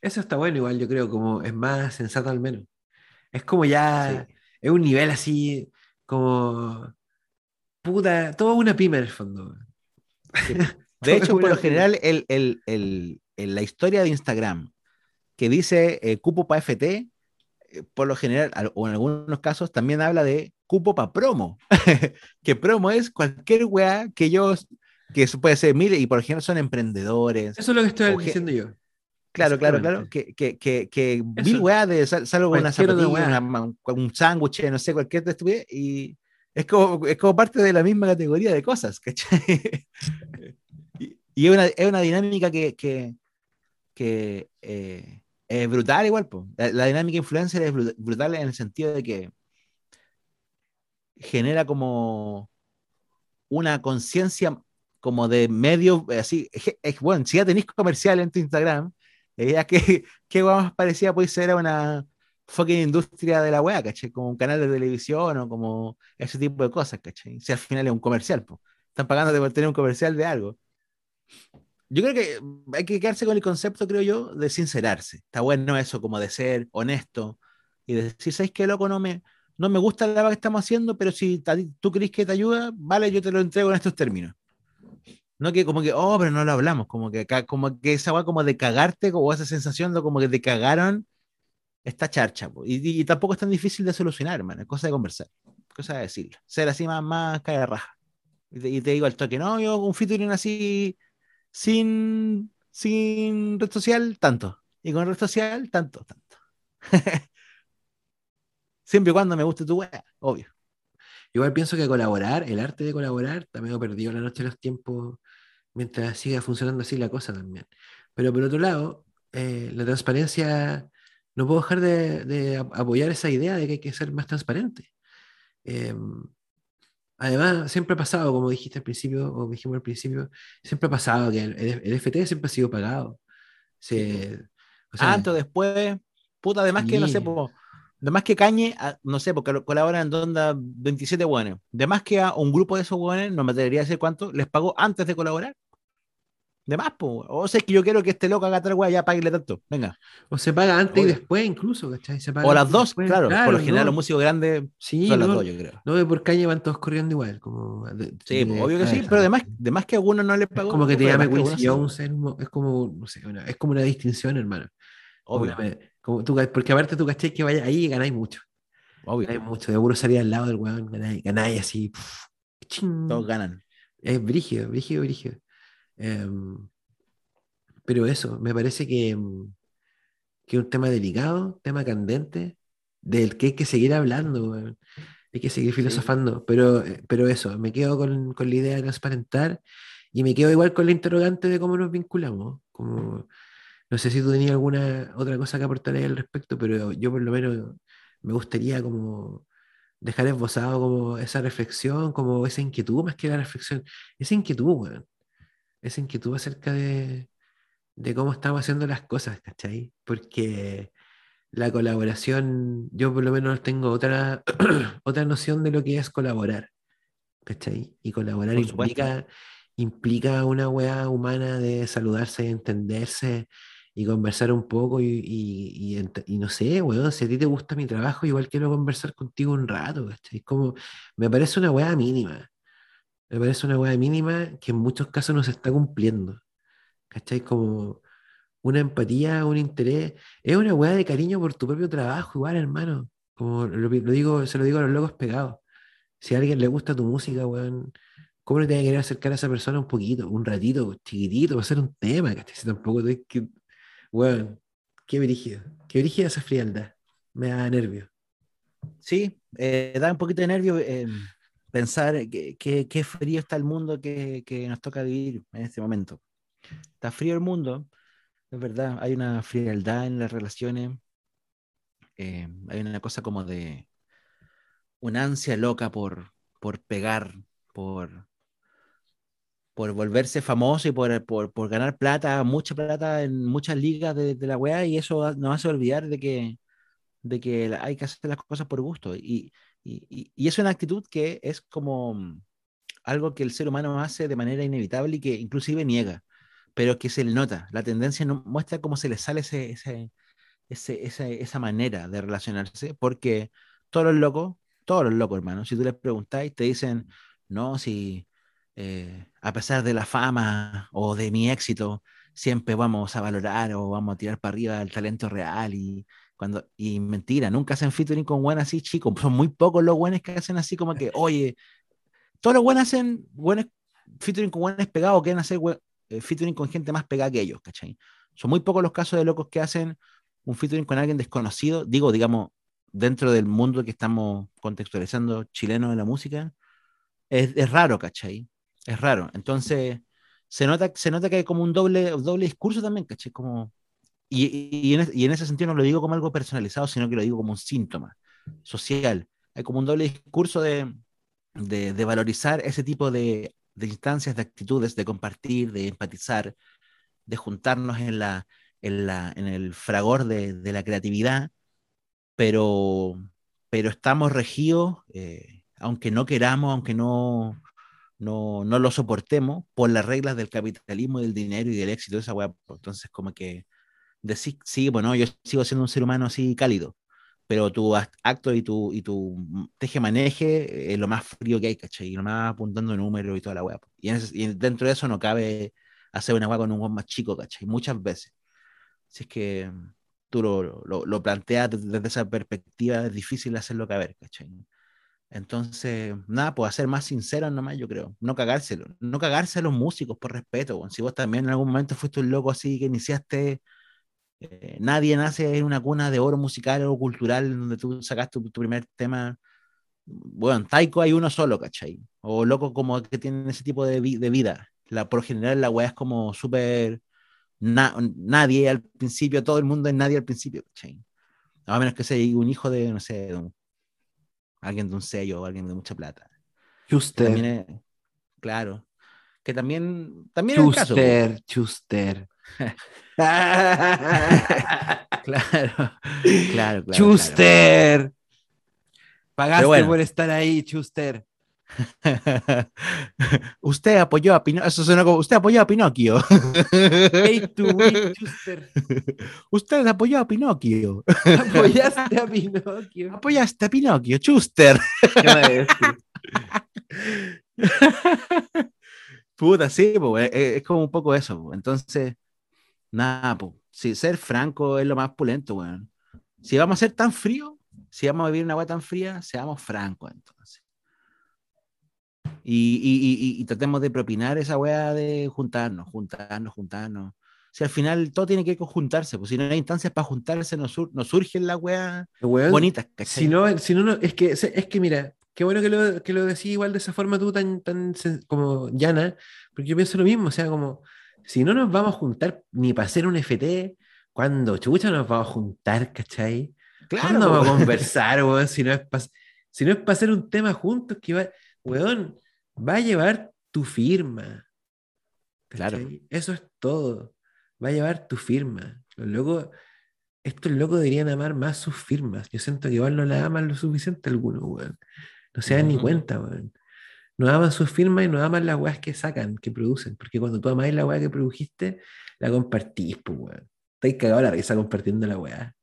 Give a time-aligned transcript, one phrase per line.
[0.00, 2.64] Eso está bueno, igual yo creo, como es más sensato al menos.
[3.32, 4.34] Es como ya, Sí.
[4.62, 5.70] es un nivel así,
[6.06, 6.94] como
[7.82, 9.54] puta, todo una pyme en el fondo.
[11.02, 13.20] De hecho, por lo general, el, el- el-
[13.54, 14.70] la historia de Instagram
[15.36, 17.09] que dice eh, cupo para FT,
[17.94, 21.58] por lo general, al- o en algunos casos, también habla de cupo para promo.
[22.42, 24.66] que promo es cualquier weá que ellos,
[25.14, 27.58] que eso puede ser, mire, y por lo general son emprendedores.
[27.58, 28.70] Eso es lo que estoy diciendo yo.
[29.32, 30.08] Claro, claro, claro.
[30.10, 34.64] Que, que, que, que mil weá de sal- salvo una zapatilla, una- un, un sándwich,
[34.70, 36.16] no sé, cualquier estupidez, y
[36.52, 39.40] es como, es como parte de la misma categoría de cosas, ¿cachai?
[40.98, 43.14] y y es, una, es una dinámica que, que,
[43.94, 45.19] que eh,
[45.50, 46.48] es brutal igual, po.
[46.56, 49.30] La, dinámica influencer es bru- brutal en el sentido de que
[51.16, 52.50] genera como
[53.48, 54.58] una conciencia
[55.00, 58.92] como de medio, así, es, es- bueno, si ya tenéis comercial en tu Instagram,
[59.36, 62.06] ya que qué más parecida puede ser una
[62.48, 64.10] fucking industria de la weá, ¿cachai?
[64.10, 67.40] Como un canal de televisión o como ese tipo de cosas, ¿cachai?
[67.40, 68.60] Si al final es un comercial, pues.
[68.88, 70.58] Están pagándote por tener un comercial de algo.
[71.90, 72.40] Yo creo que
[72.78, 75.18] hay que quedarse con el concepto, creo yo, de sincerarse.
[75.18, 77.38] Está bueno eso, como de ser honesto
[77.86, 78.88] y de decir, ¿sabes qué, loco?
[78.88, 79.22] No me,
[79.58, 81.42] no me gusta la que estamos haciendo, pero si
[81.80, 84.34] tú crees que te ayuda, vale, yo te lo entrego en estos términos.
[85.38, 88.12] No que como que, oh, pero no lo hablamos, como que, ca- como que esa
[88.12, 91.06] weá como de cagarte, como esa sensación de como que te cagaron,
[91.84, 92.50] está charcha.
[92.66, 95.28] y- y tampoco es tan difícil de solucionar, hermano, es cosa de conversar,
[95.74, 96.38] cosa de decirlo.
[96.46, 97.96] Ser así más, más cae de raja.
[98.50, 100.96] Y te, y te digo al toque, no, yo un featuring así,
[101.52, 104.58] sin, sin red social, tanto.
[104.82, 106.36] Y con red social, tanto, tanto.
[108.84, 110.46] Siempre y cuando me guste tu wea, obvio.
[111.32, 114.58] Igual pienso que colaborar, el arte de colaborar, también he perdido la noche de los
[114.58, 115.18] tiempos
[115.74, 117.66] mientras siga funcionando así la cosa también.
[118.14, 120.90] Pero por otro lado, eh, la transparencia,
[121.34, 124.92] no puedo dejar de, apoyar esa idea de que hay que ser más transparente.
[125.64, 126.24] Em,
[127.20, 130.30] además, siempre ha pasado, como dijiste al principio, o dijimos al principio,
[130.64, 133.20] siempre ha pasado que el, FT siempre ha sido pagado.
[133.78, 134.40] Se,
[134.98, 135.98] Antes, después,
[136.40, 137.22] puta, además que no sé,
[138.02, 141.58] además que Cañe, no sé, porque colaboran en Donda 27 buenos.
[141.74, 144.48] Además que a un grupo de esos buenos, no me atrevería a decir cuánto, les
[144.48, 145.54] pagó antes de colaborar.
[146.70, 146.92] De más.
[147.00, 149.60] O sea, es que yo quiero que este loco haga tal weá, ya pague tanto.
[149.68, 149.98] Venga.
[150.28, 152.20] O se paga antes y después, incluso, ¿cachai?
[152.20, 155.26] Se paga o las dos, claro, Por lo general, los músicos grandes sí, son las
[155.26, 155.82] dos, yo creo.
[155.84, 157.40] No, por calle van todos corriendo igual.
[157.40, 157.88] Como
[158.24, 160.68] sí, obvio que sí, pero además, además que a uno no le pagó.
[160.68, 164.36] Es como que te llame Quincy Jones, es como, no sé, es como una distinción,
[164.36, 164.68] hermano.
[165.24, 165.56] Obvio.
[166.00, 168.42] Como, tú, porque aparte tú caché que vaya ahí y ganáis mucho.
[169.06, 169.26] Obvio.
[169.26, 169.72] Ganáis mucho.
[169.72, 171.90] De seguro salir al lado del weón, ganáis, ganáis así.
[173.08, 173.64] Todos ganan.
[173.98, 175.34] Es brígido, brígido, brígido.
[176.00, 176.68] Um,
[177.84, 179.16] pero eso, me parece que,
[180.46, 182.56] que es un tema delicado, tema candente,
[183.02, 184.74] del que hay que seguir hablando,
[185.32, 188.82] hay que seguir filosofando, pero, eh, pero eso, me quedo con, con, la idea de
[188.82, 189.60] transparentar
[190.12, 192.60] y me quedo igual con la interrogante de cómo nos vinculamos.
[192.72, 193.28] Como,
[193.90, 197.10] no sé si tú tenías alguna otra cosa que aportar ahí al respecto, pero yo
[197.10, 197.76] por lo menos
[198.22, 199.46] me gustaría como
[200.00, 203.84] dejar esbozado como esa reflexión, como esa inquietud, más que la reflexión,
[204.18, 204.88] esa inquietud,
[205.82, 207.28] esa inquietud acerca de,
[207.96, 209.92] de cómo estamos haciendo las cosas, ¿cachai?
[210.04, 210.92] Porque
[211.52, 214.42] la colaboración, yo por lo menos tengo otra,
[215.04, 216.70] otra noción de lo que es colaborar,
[217.44, 217.94] ¿cachai?
[218.02, 219.26] Y colaborar implica,
[219.76, 223.48] implica una weá humana de saludarse, entenderse
[223.94, 225.20] y conversar un poco y,
[226.26, 229.52] y, no sé, weón, si a ti te gusta mi trabajo, igual quiero conversar contigo
[229.52, 230.40] un rato, ¿cachai?
[230.40, 230.74] Como,
[231.16, 232.49] me parece una weá mínima,
[233.30, 236.40] me parece una weá mínima que en muchos casos no se está cumpliendo.
[237.10, 237.40] ¿cachai?
[237.42, 238.02] Como
[238.62, 240.14] una empatía, un interés.
[240.42, 243.10] Es una weá de cariño por tu propio trabajo, igual, hermano.
[243.34, 245.56] Como lo, digo, se lo digo a los locos pegados.
[246.20, 247.92] Si a alguien le gusta tu música, weón,
[248.44, 251.54] ¿cómo no te vas a querer acercar a esa persona un poquito, un ratito, chiquitito,
[251.54, 252.56] para hacer un tema, ¿cachai?
[252.56, 253.48] Si tampoco te que.
[254.12, 254.60] Weón,
[255.06, 255.62] qué brígido.
[255.88, 256.94] Qué brígida esa frialdad.
[257.34, 258.08] Me da nervio.
[259.00, 261.06] Sí, eh, da un poquito de nervio eh,
[261.70, 266.20] pensar qué frío está el mundo que, que nos toca vivir en este momento.
[266.94, 267.88] Está frío el mundo,
[268.50, 270.92] es verdad, hay una frialdad en las relaciones,
[272.16, 273.88] eh, hay una cosa como de
[275.00, 277.34] una ansia loca por, por pegar,
[277.74, 278.28] por,
[279.74, 284.34] por volverse famoso y por, por, por, ganar plata, mucha plata en muchas ligas de,
[284.34, 286.58] de la weá, y eso nos hace olvidar de que,
[287.22, 289.16] de que hay que hacer las cosas por gusto.
[289.16, 289.52] Y,
[289.84, 292.40] y, y, es una actitud que es como
[293.04, 296.22] algo que el ser humano hace de manera inevitable y que inclusive niega
[296.74, 297.68] pero que se le nota.
[297.72, 300.10] La tendencia no, muestra cómo se le sale ese, ese,
[300.68, 303.50] ese, esa manera de relacionarse, porque
[303.90, 307.08] todos los locos, todos los locos, hermano, si tú les preguntáis, te dicen,
[307.48, 308.26] no, si
[308.76, 312.02] eh, a pesar de la fama o de mi éxito,
[312.34, 316.06] siempre vamos a valorar o vamos a tirar para arriba el talento real y
[316.40, 320.22] cuando y mentira, nunca hacen featuring con buenas así, chicos, son muy pocos los buenos
[320.22, 321.54] que hacen así como que, oye,
[322.40, 323.66] todos los buenos hacen buenos
[324.20, 325.58] featuring con buenos pegados, quieren hacer
[326.08, 327.98] eh, featuring con gente más pegada que ellos, ¿cachai?
[328.34, 329.98] Son muy pocos los casos de locos que hacen
[330.44, 332.48] un featuring con alguien desconocido, digo, digamos,
[332.90, 336.54] dentro del mundo que estamos contextualizando chileno de la música,
[337.28, 338.48] es, es raro, ¿cachai?
[338.86, 339.28] Es raro.
[339.34, 340.00] Entonces,
[340.48, 343.30] se nota, se nota que hay como un doble, doble discurso también, ¿cachai?
[343.30, 343.72] Como,
[344.30, 347.16] y, y, en, y, en, ese sentido no lo digo como algo personalizado, sino que
[347.16, 348.16] lo digo como un síntoma
[348.62, 349.28] social.
[349.54, 350.94] Hay como un doble discurso de,
[351.54, 356.54] de, de valorizar ese tipo de de instancias, de actitudes, de compartir, de empatizar,
[357.26, 358.46] de juntarnos en, la,
[358.82, 361.50] en, la, en el fragor de, de la creatividad,
[362.36, 363.14] pero,
[363.70, 367.60] pero estamos regidos, eh, aunque no queramos, aunque no,
[368.18, 372.22] no, no, lo soportemos, por las reglas del capitalismo, del dinero y del éxito de
[372.22, 372.54] esa web.
[372.68, 373.66] Entonces, como que
[374.22, 376.96] decir, sí, bueno, yo sigo siendo un ser humano así cálido,
[377.46, 379.36] pero tu acto y tu, y tu
[379.78, 382.08] teje-maneje es lo más frío que hay, ¿cachai?
[382.08, 383.78] Y lo más apuntando números y toda la weá.
[383.98, 384.10] Y,
[384.42, 385.74] y, dentro de eso no cabe
[386.12, 387.66] hacer una weá con un weón más chico, ¿cachai?
[387.68, 388.32] Muchas veces.
[389.08, 389.72] Si es que
[390.30, 394.48] tú lo, lo, lo planteas desde esa perspectiva, es difícil hacerlo caber, ¿cachai?
[395.30, 398.16] Entonces, nada, pues ser más sincero nomás, yo creo.
[398.20, 398.86] No cagárselo.
[399.00, 400.76] No cagarse a los músicos por respeto.
[400.78, 400.90] weón.
[400.90, 403.62] Si vos también en algún momento fuiste un loco así que iniciaste.
[404.40, 408.50] Eh, nadie nace en una cuna de oro musical o cultural donde tú sacaste tu,
[408.50, 409.38] tu primer tema.
[410.06, 412.00] Bueno, Taiko hay uno solo, ¿cachai?
[412.22, 414.68] O loco como que tienen ese tipo de, vi- de vida.
[414.88, 417.00] La, por general la weá es como súper
[417.60, 420.98] na- nadie al principio, todo el mundo es nadie al principio, ¿cachai?
[421.66, 423.54] A menos que sea un hijo de, no sé, de un-
[424.60, 426.28] alguien de un sello o alguien de mucha plata.
[426.28, 427.66] Que Chuster, también es,
[428.40, 428.86] claro,
[429.42, 430.94] que también, también es el caso.
[430.96, 432.29] po.
[435.24, 435.94] Claro, claro,
[436.52, 436.84] claro.
[436.92, 438.12] Chuster.
[439.34, 439.86] Pagaste bueno.
[439.86, 441.26] por estar ahí, Chuster.
[443.60, 446.16] usted apoyó a Pinocchio, eso suena como, usted apoyó a Pinocchio.
[447.12, 448.70] Win, Chuster.
[449.50, 451.04] usted apoyó a Pinocchio.
[451.06, 453.14] Apoyaste a Pinocchio.
[453.14, 454.80] Apoyaste a Pinocchio, Chuster.
[455.14, 455.98] ¿Qué va a decir?
[459.36, 461.50] Puta, sí, po, es, es como un poco eso.
[461.54, 462.14] Entonces,
[462.90, 465.90] nada, pues, si ser franco es lo más pulento, weón.
[466.42, 467.58] Si vamos a ser tan frío,
[467.90, 470.62] si vamos a vivir una agua tan fría, seamos francos entonces.
[472.42, 477.12] Y, y- y- y tratemos de propinar esa weá de juntarnos, juntarnos, juntarnos.
[477.52, 480.04] Si al final todo tiene que ver con juntarse, pues si no hay instancias para
[480.04, 483.24] juntarse, nos, sur- nos surgen las weas Weón, bonitas, ¿cachai?
[483.24, 486.12] Si no, si no, no, es que, es que mira, qué bueno que lo, que
[486.12, 487.94] lo decís igual de esa forma tú tan, tan
[488.26, 489.16] como llana,
[489.54, 490.82] porque yo pienso lo mismo, o sea, como,
[491.24, 493.76] si no nos vamos a juntar ni para hacer un FT,
[494.12, 496.54] ¿cuándo chucha nos vamos a juntar, cachai?
[496.88, 498.48] Claro, ¿Cuándo vamos a conversar, weón?
[498.48, 499.04] Si no es para
[499.50, 501.28] si no es hacer un tema juntos, que va,
[501.64, 502.18] weón,
[502.56, 504.46] va a llevar tu firma.
[505.48, 505.78] Claro.
[506.08, 507.14] Eso es todo.
[507.62, 508.82] Va a llevar tu firma.
[508.96, 509.48] Los locos,
[510.22, 512.28] estos locos deberían amar más sus firmas.
[512.30, 514.78] Yo siento que igual no la aman lo suficiente algunos, weón.
[515.34, 516.52] No se dan ni cuenta, weón.
[517.20, 519.94] No aman sus firmas y no aman las weas que sacan, que producen.
[519.94, 521.78] Porque cuando tú amáis la wea que produjiste,
[522.18, 523.46] la compartís, pues, weón.
[523.74, 525.54] Estáis cagados la risa compartiendo la wea.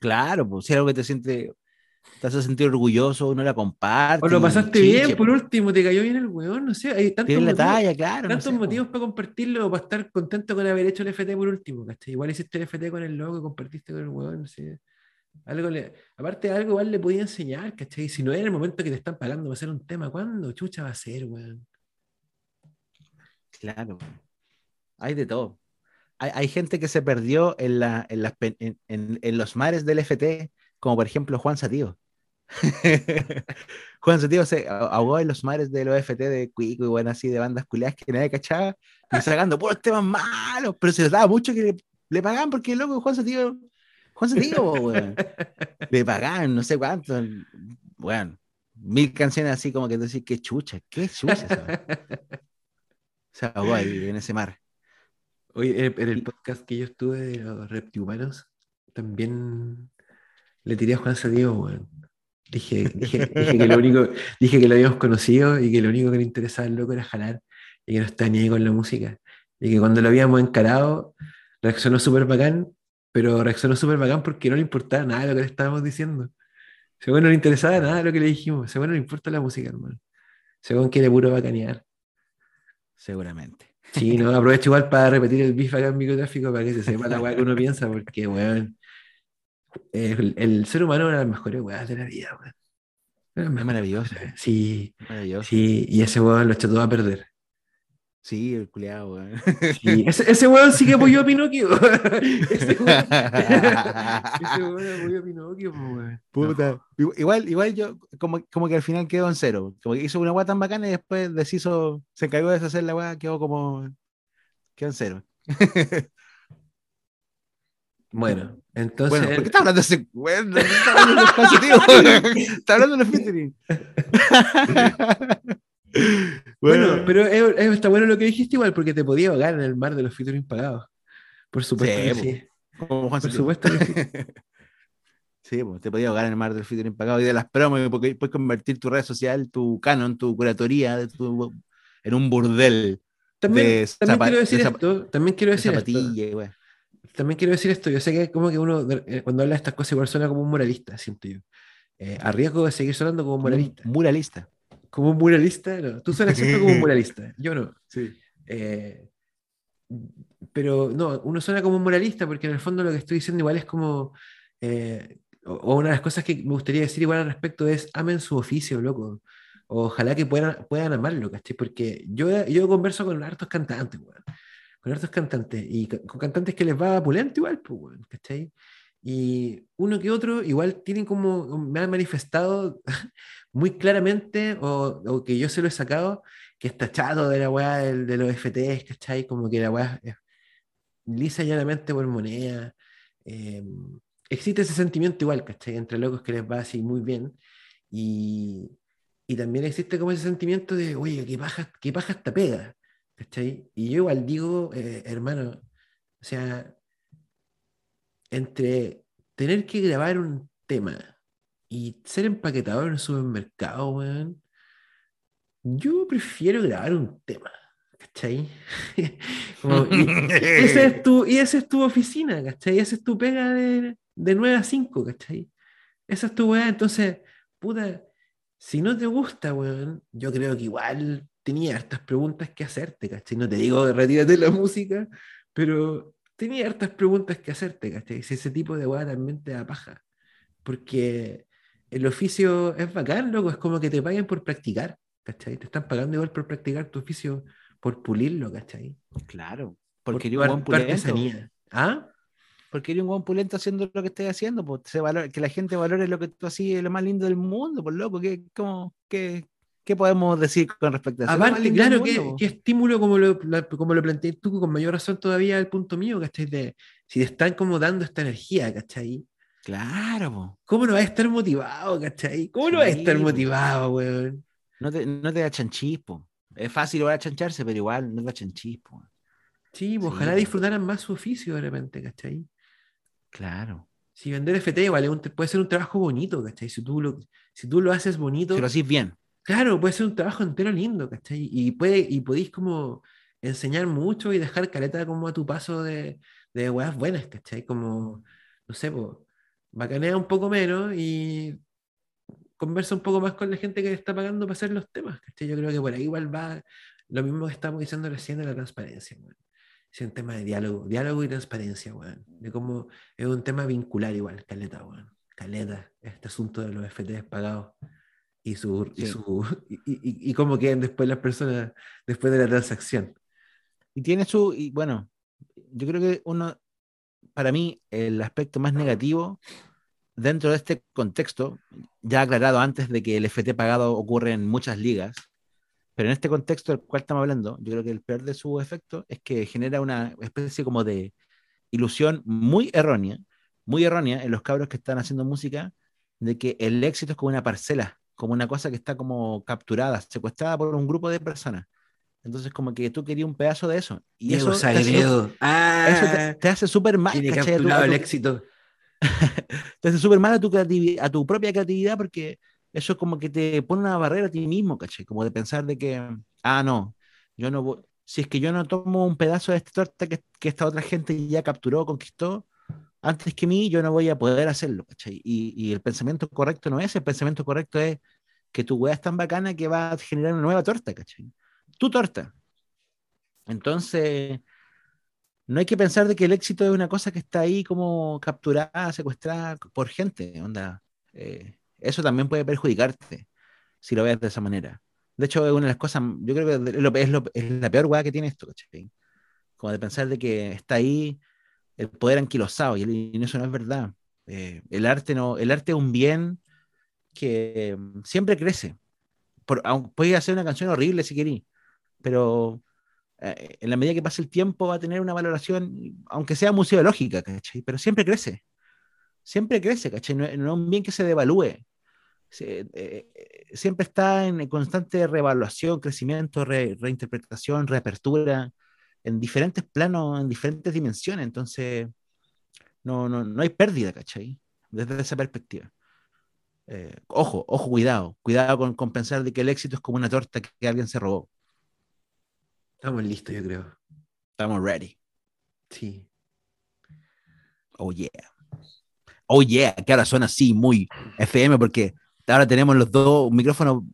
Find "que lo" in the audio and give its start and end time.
63.56-63.76, 64.60-64.74, 65.72-65.88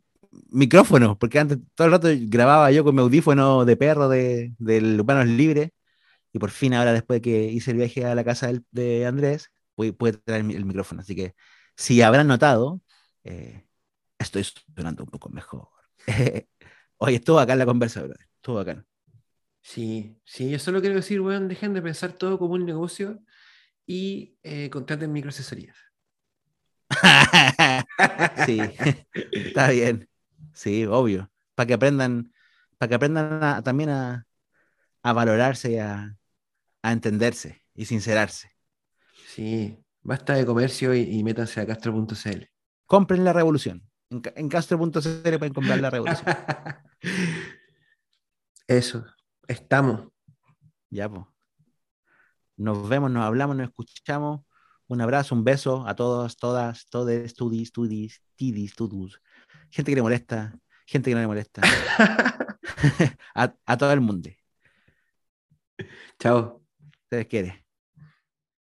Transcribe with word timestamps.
micrófonos, 0.51 1.17
porque 1.19 1.39
antes 1.39 1.59
todo 1.75 1.87
el 1.87 1.93
rato 1.93 2.09
grababa 2.29 2.71
yo 2.71 2.85
con 2.85 2.95
mi 2.95 3.03
audífono 3.03 3.65
de 3.65 3.77
perro 3.77 4.09
de, 4.09 4.55
del 4.59 5.01
Urbanos 5.01 5.27
Libre 5.27 5.73
y 6.33 6.39
por 6.39 6.51
fin 6.51 6.75
ahora 6.75 6.93
después 6.93 7.19
de 7.19 7.23
que 7.23 7.45
hice 7.47 7.71
el 7.73 7.79
viaje 7.79 8.05
a 8.05 8.15
la 8.15 8.25
casa 8.25 8.51
de 8.71 9.07
Andrés, 9.07 9.51
puede 9.75 10.15
traer 10.19 10.43
el 10.51 10.65
micrófono. 10.65 11.01
Así 11.01 11.15
que 11.17 11.35
si 11.77 12.03
habrán 12.03 12.27
notado, 12.29 12.81
eh, 13.25 13.67
estoy 14.19 14.45
sonando 14.75 15.05
un 15.05 15.11
poco 15.11 15.29
mejor. 15.31 15.69
Oye, 16.99 17.17
estuvo 17.17 17.39
acá 17.39 17.53
en 17.55 17.59
la 17.61 17.67
conversa, 17.67 18.01
brother. 18.01 18.29
Estuvo 18.37 18.59
acá. 18.59 18.85
Sí, 19.63 20.21
sí, 20.25 20.51
yo 20.51 20.59
solo 20.59 20.81
quiero 20.81 20.97
decir, 20.97 21.21
weón, 21.21 21.49
dejen 21.49 21.75
de 21.75 21.83
pensar 21.83 22.13
todo 22.13 22.39
como 22.39 22.55
un 22.55 22.65
negocio 22.65 23.21
y 23.87 24.39
eh, 24.43 24.71
contraten 24.71 25.13
microasesorías. 25.13 25.77
sí, 28.47 28.61
está 29.33 29.71
bien. 29.71 30.09
Sí, 30.57 30.87
obvio. 30.87 31.31
Para 31.55 31.67
que 31.67 31.75
aprendan, 31.75 32.33
para 32.79 32.89
que 32.89 32.95
aprendan 32.95 33.63
también 33.63 33.91
a, 33.91 34.27
a, 35.03 35.13
valorarse 35.13 35.73
y 35.73 35.77
a, 35.77 36.17
a, 36.83 36.93
entenderse 36.93 37.63
y 37.75 37.85
sincerarse. 37.85 38.51
Sí, 39.29 39.79
basta 40.03 40.33
de 40.33 40.47
comercio 40.47 40.95
y, 40.95 41.01
y 41.01 41.23
métanse 41.23 41.61
a 41.61 41.67
castro.cl. 41.67 42.49
Compren 42.87 43.23
la 43.23 43.35
revolución. 43.35 43.87
En, 44.09 44.23
en 44.35 44.49
castro.cl 44.49 45.39
pueden 45.39 45.53
comprar 45.53 45.79
la 45.79 45.91
revolución. 45.91 46.25
Eso, 48.67 49.05
estamos. 49.47 50.09
Ya, 50.89 51.11
pues. 51.11 51.27
Nos 52.57 52.89
vemos, 52.89 53.11
nos 53.11 53.25
hablamos, 53.25 53.57
nos 53.57 53.69
escuchamos. 53.69 54.41
Un 54.87 55.03
abrazo, 55.03 55.35
un 55.35 55.45
beso 55.45 55.87
a 55.87 55.95
todos, 55.95 56.39
todas, 56.39 56.87
todos, 56.89 57.35
tudis, 57.35 57.73
tudis, 57.73 58.23
tidis, 58.37 58.75
tudus. 58.75 59.21
Gente 59.71 59.91
que 59.91 59.97
le 59.97 60.03
molesta, 60.03 60.59
gente 60.87 61.11
que 61.11 61.15
no 61.15 61.21
le 61.21 61.27
molesta. 61.27 61.63
a, 63.35 63.55
a 63.67 63.77
todo 63.77 63.93
el 63.93 64.01
mundo. 64.01 64.31
Chao. 66.19 66.63
Se 67.11 67.17
les 67.17 67.27
quiere. 67.27 67.66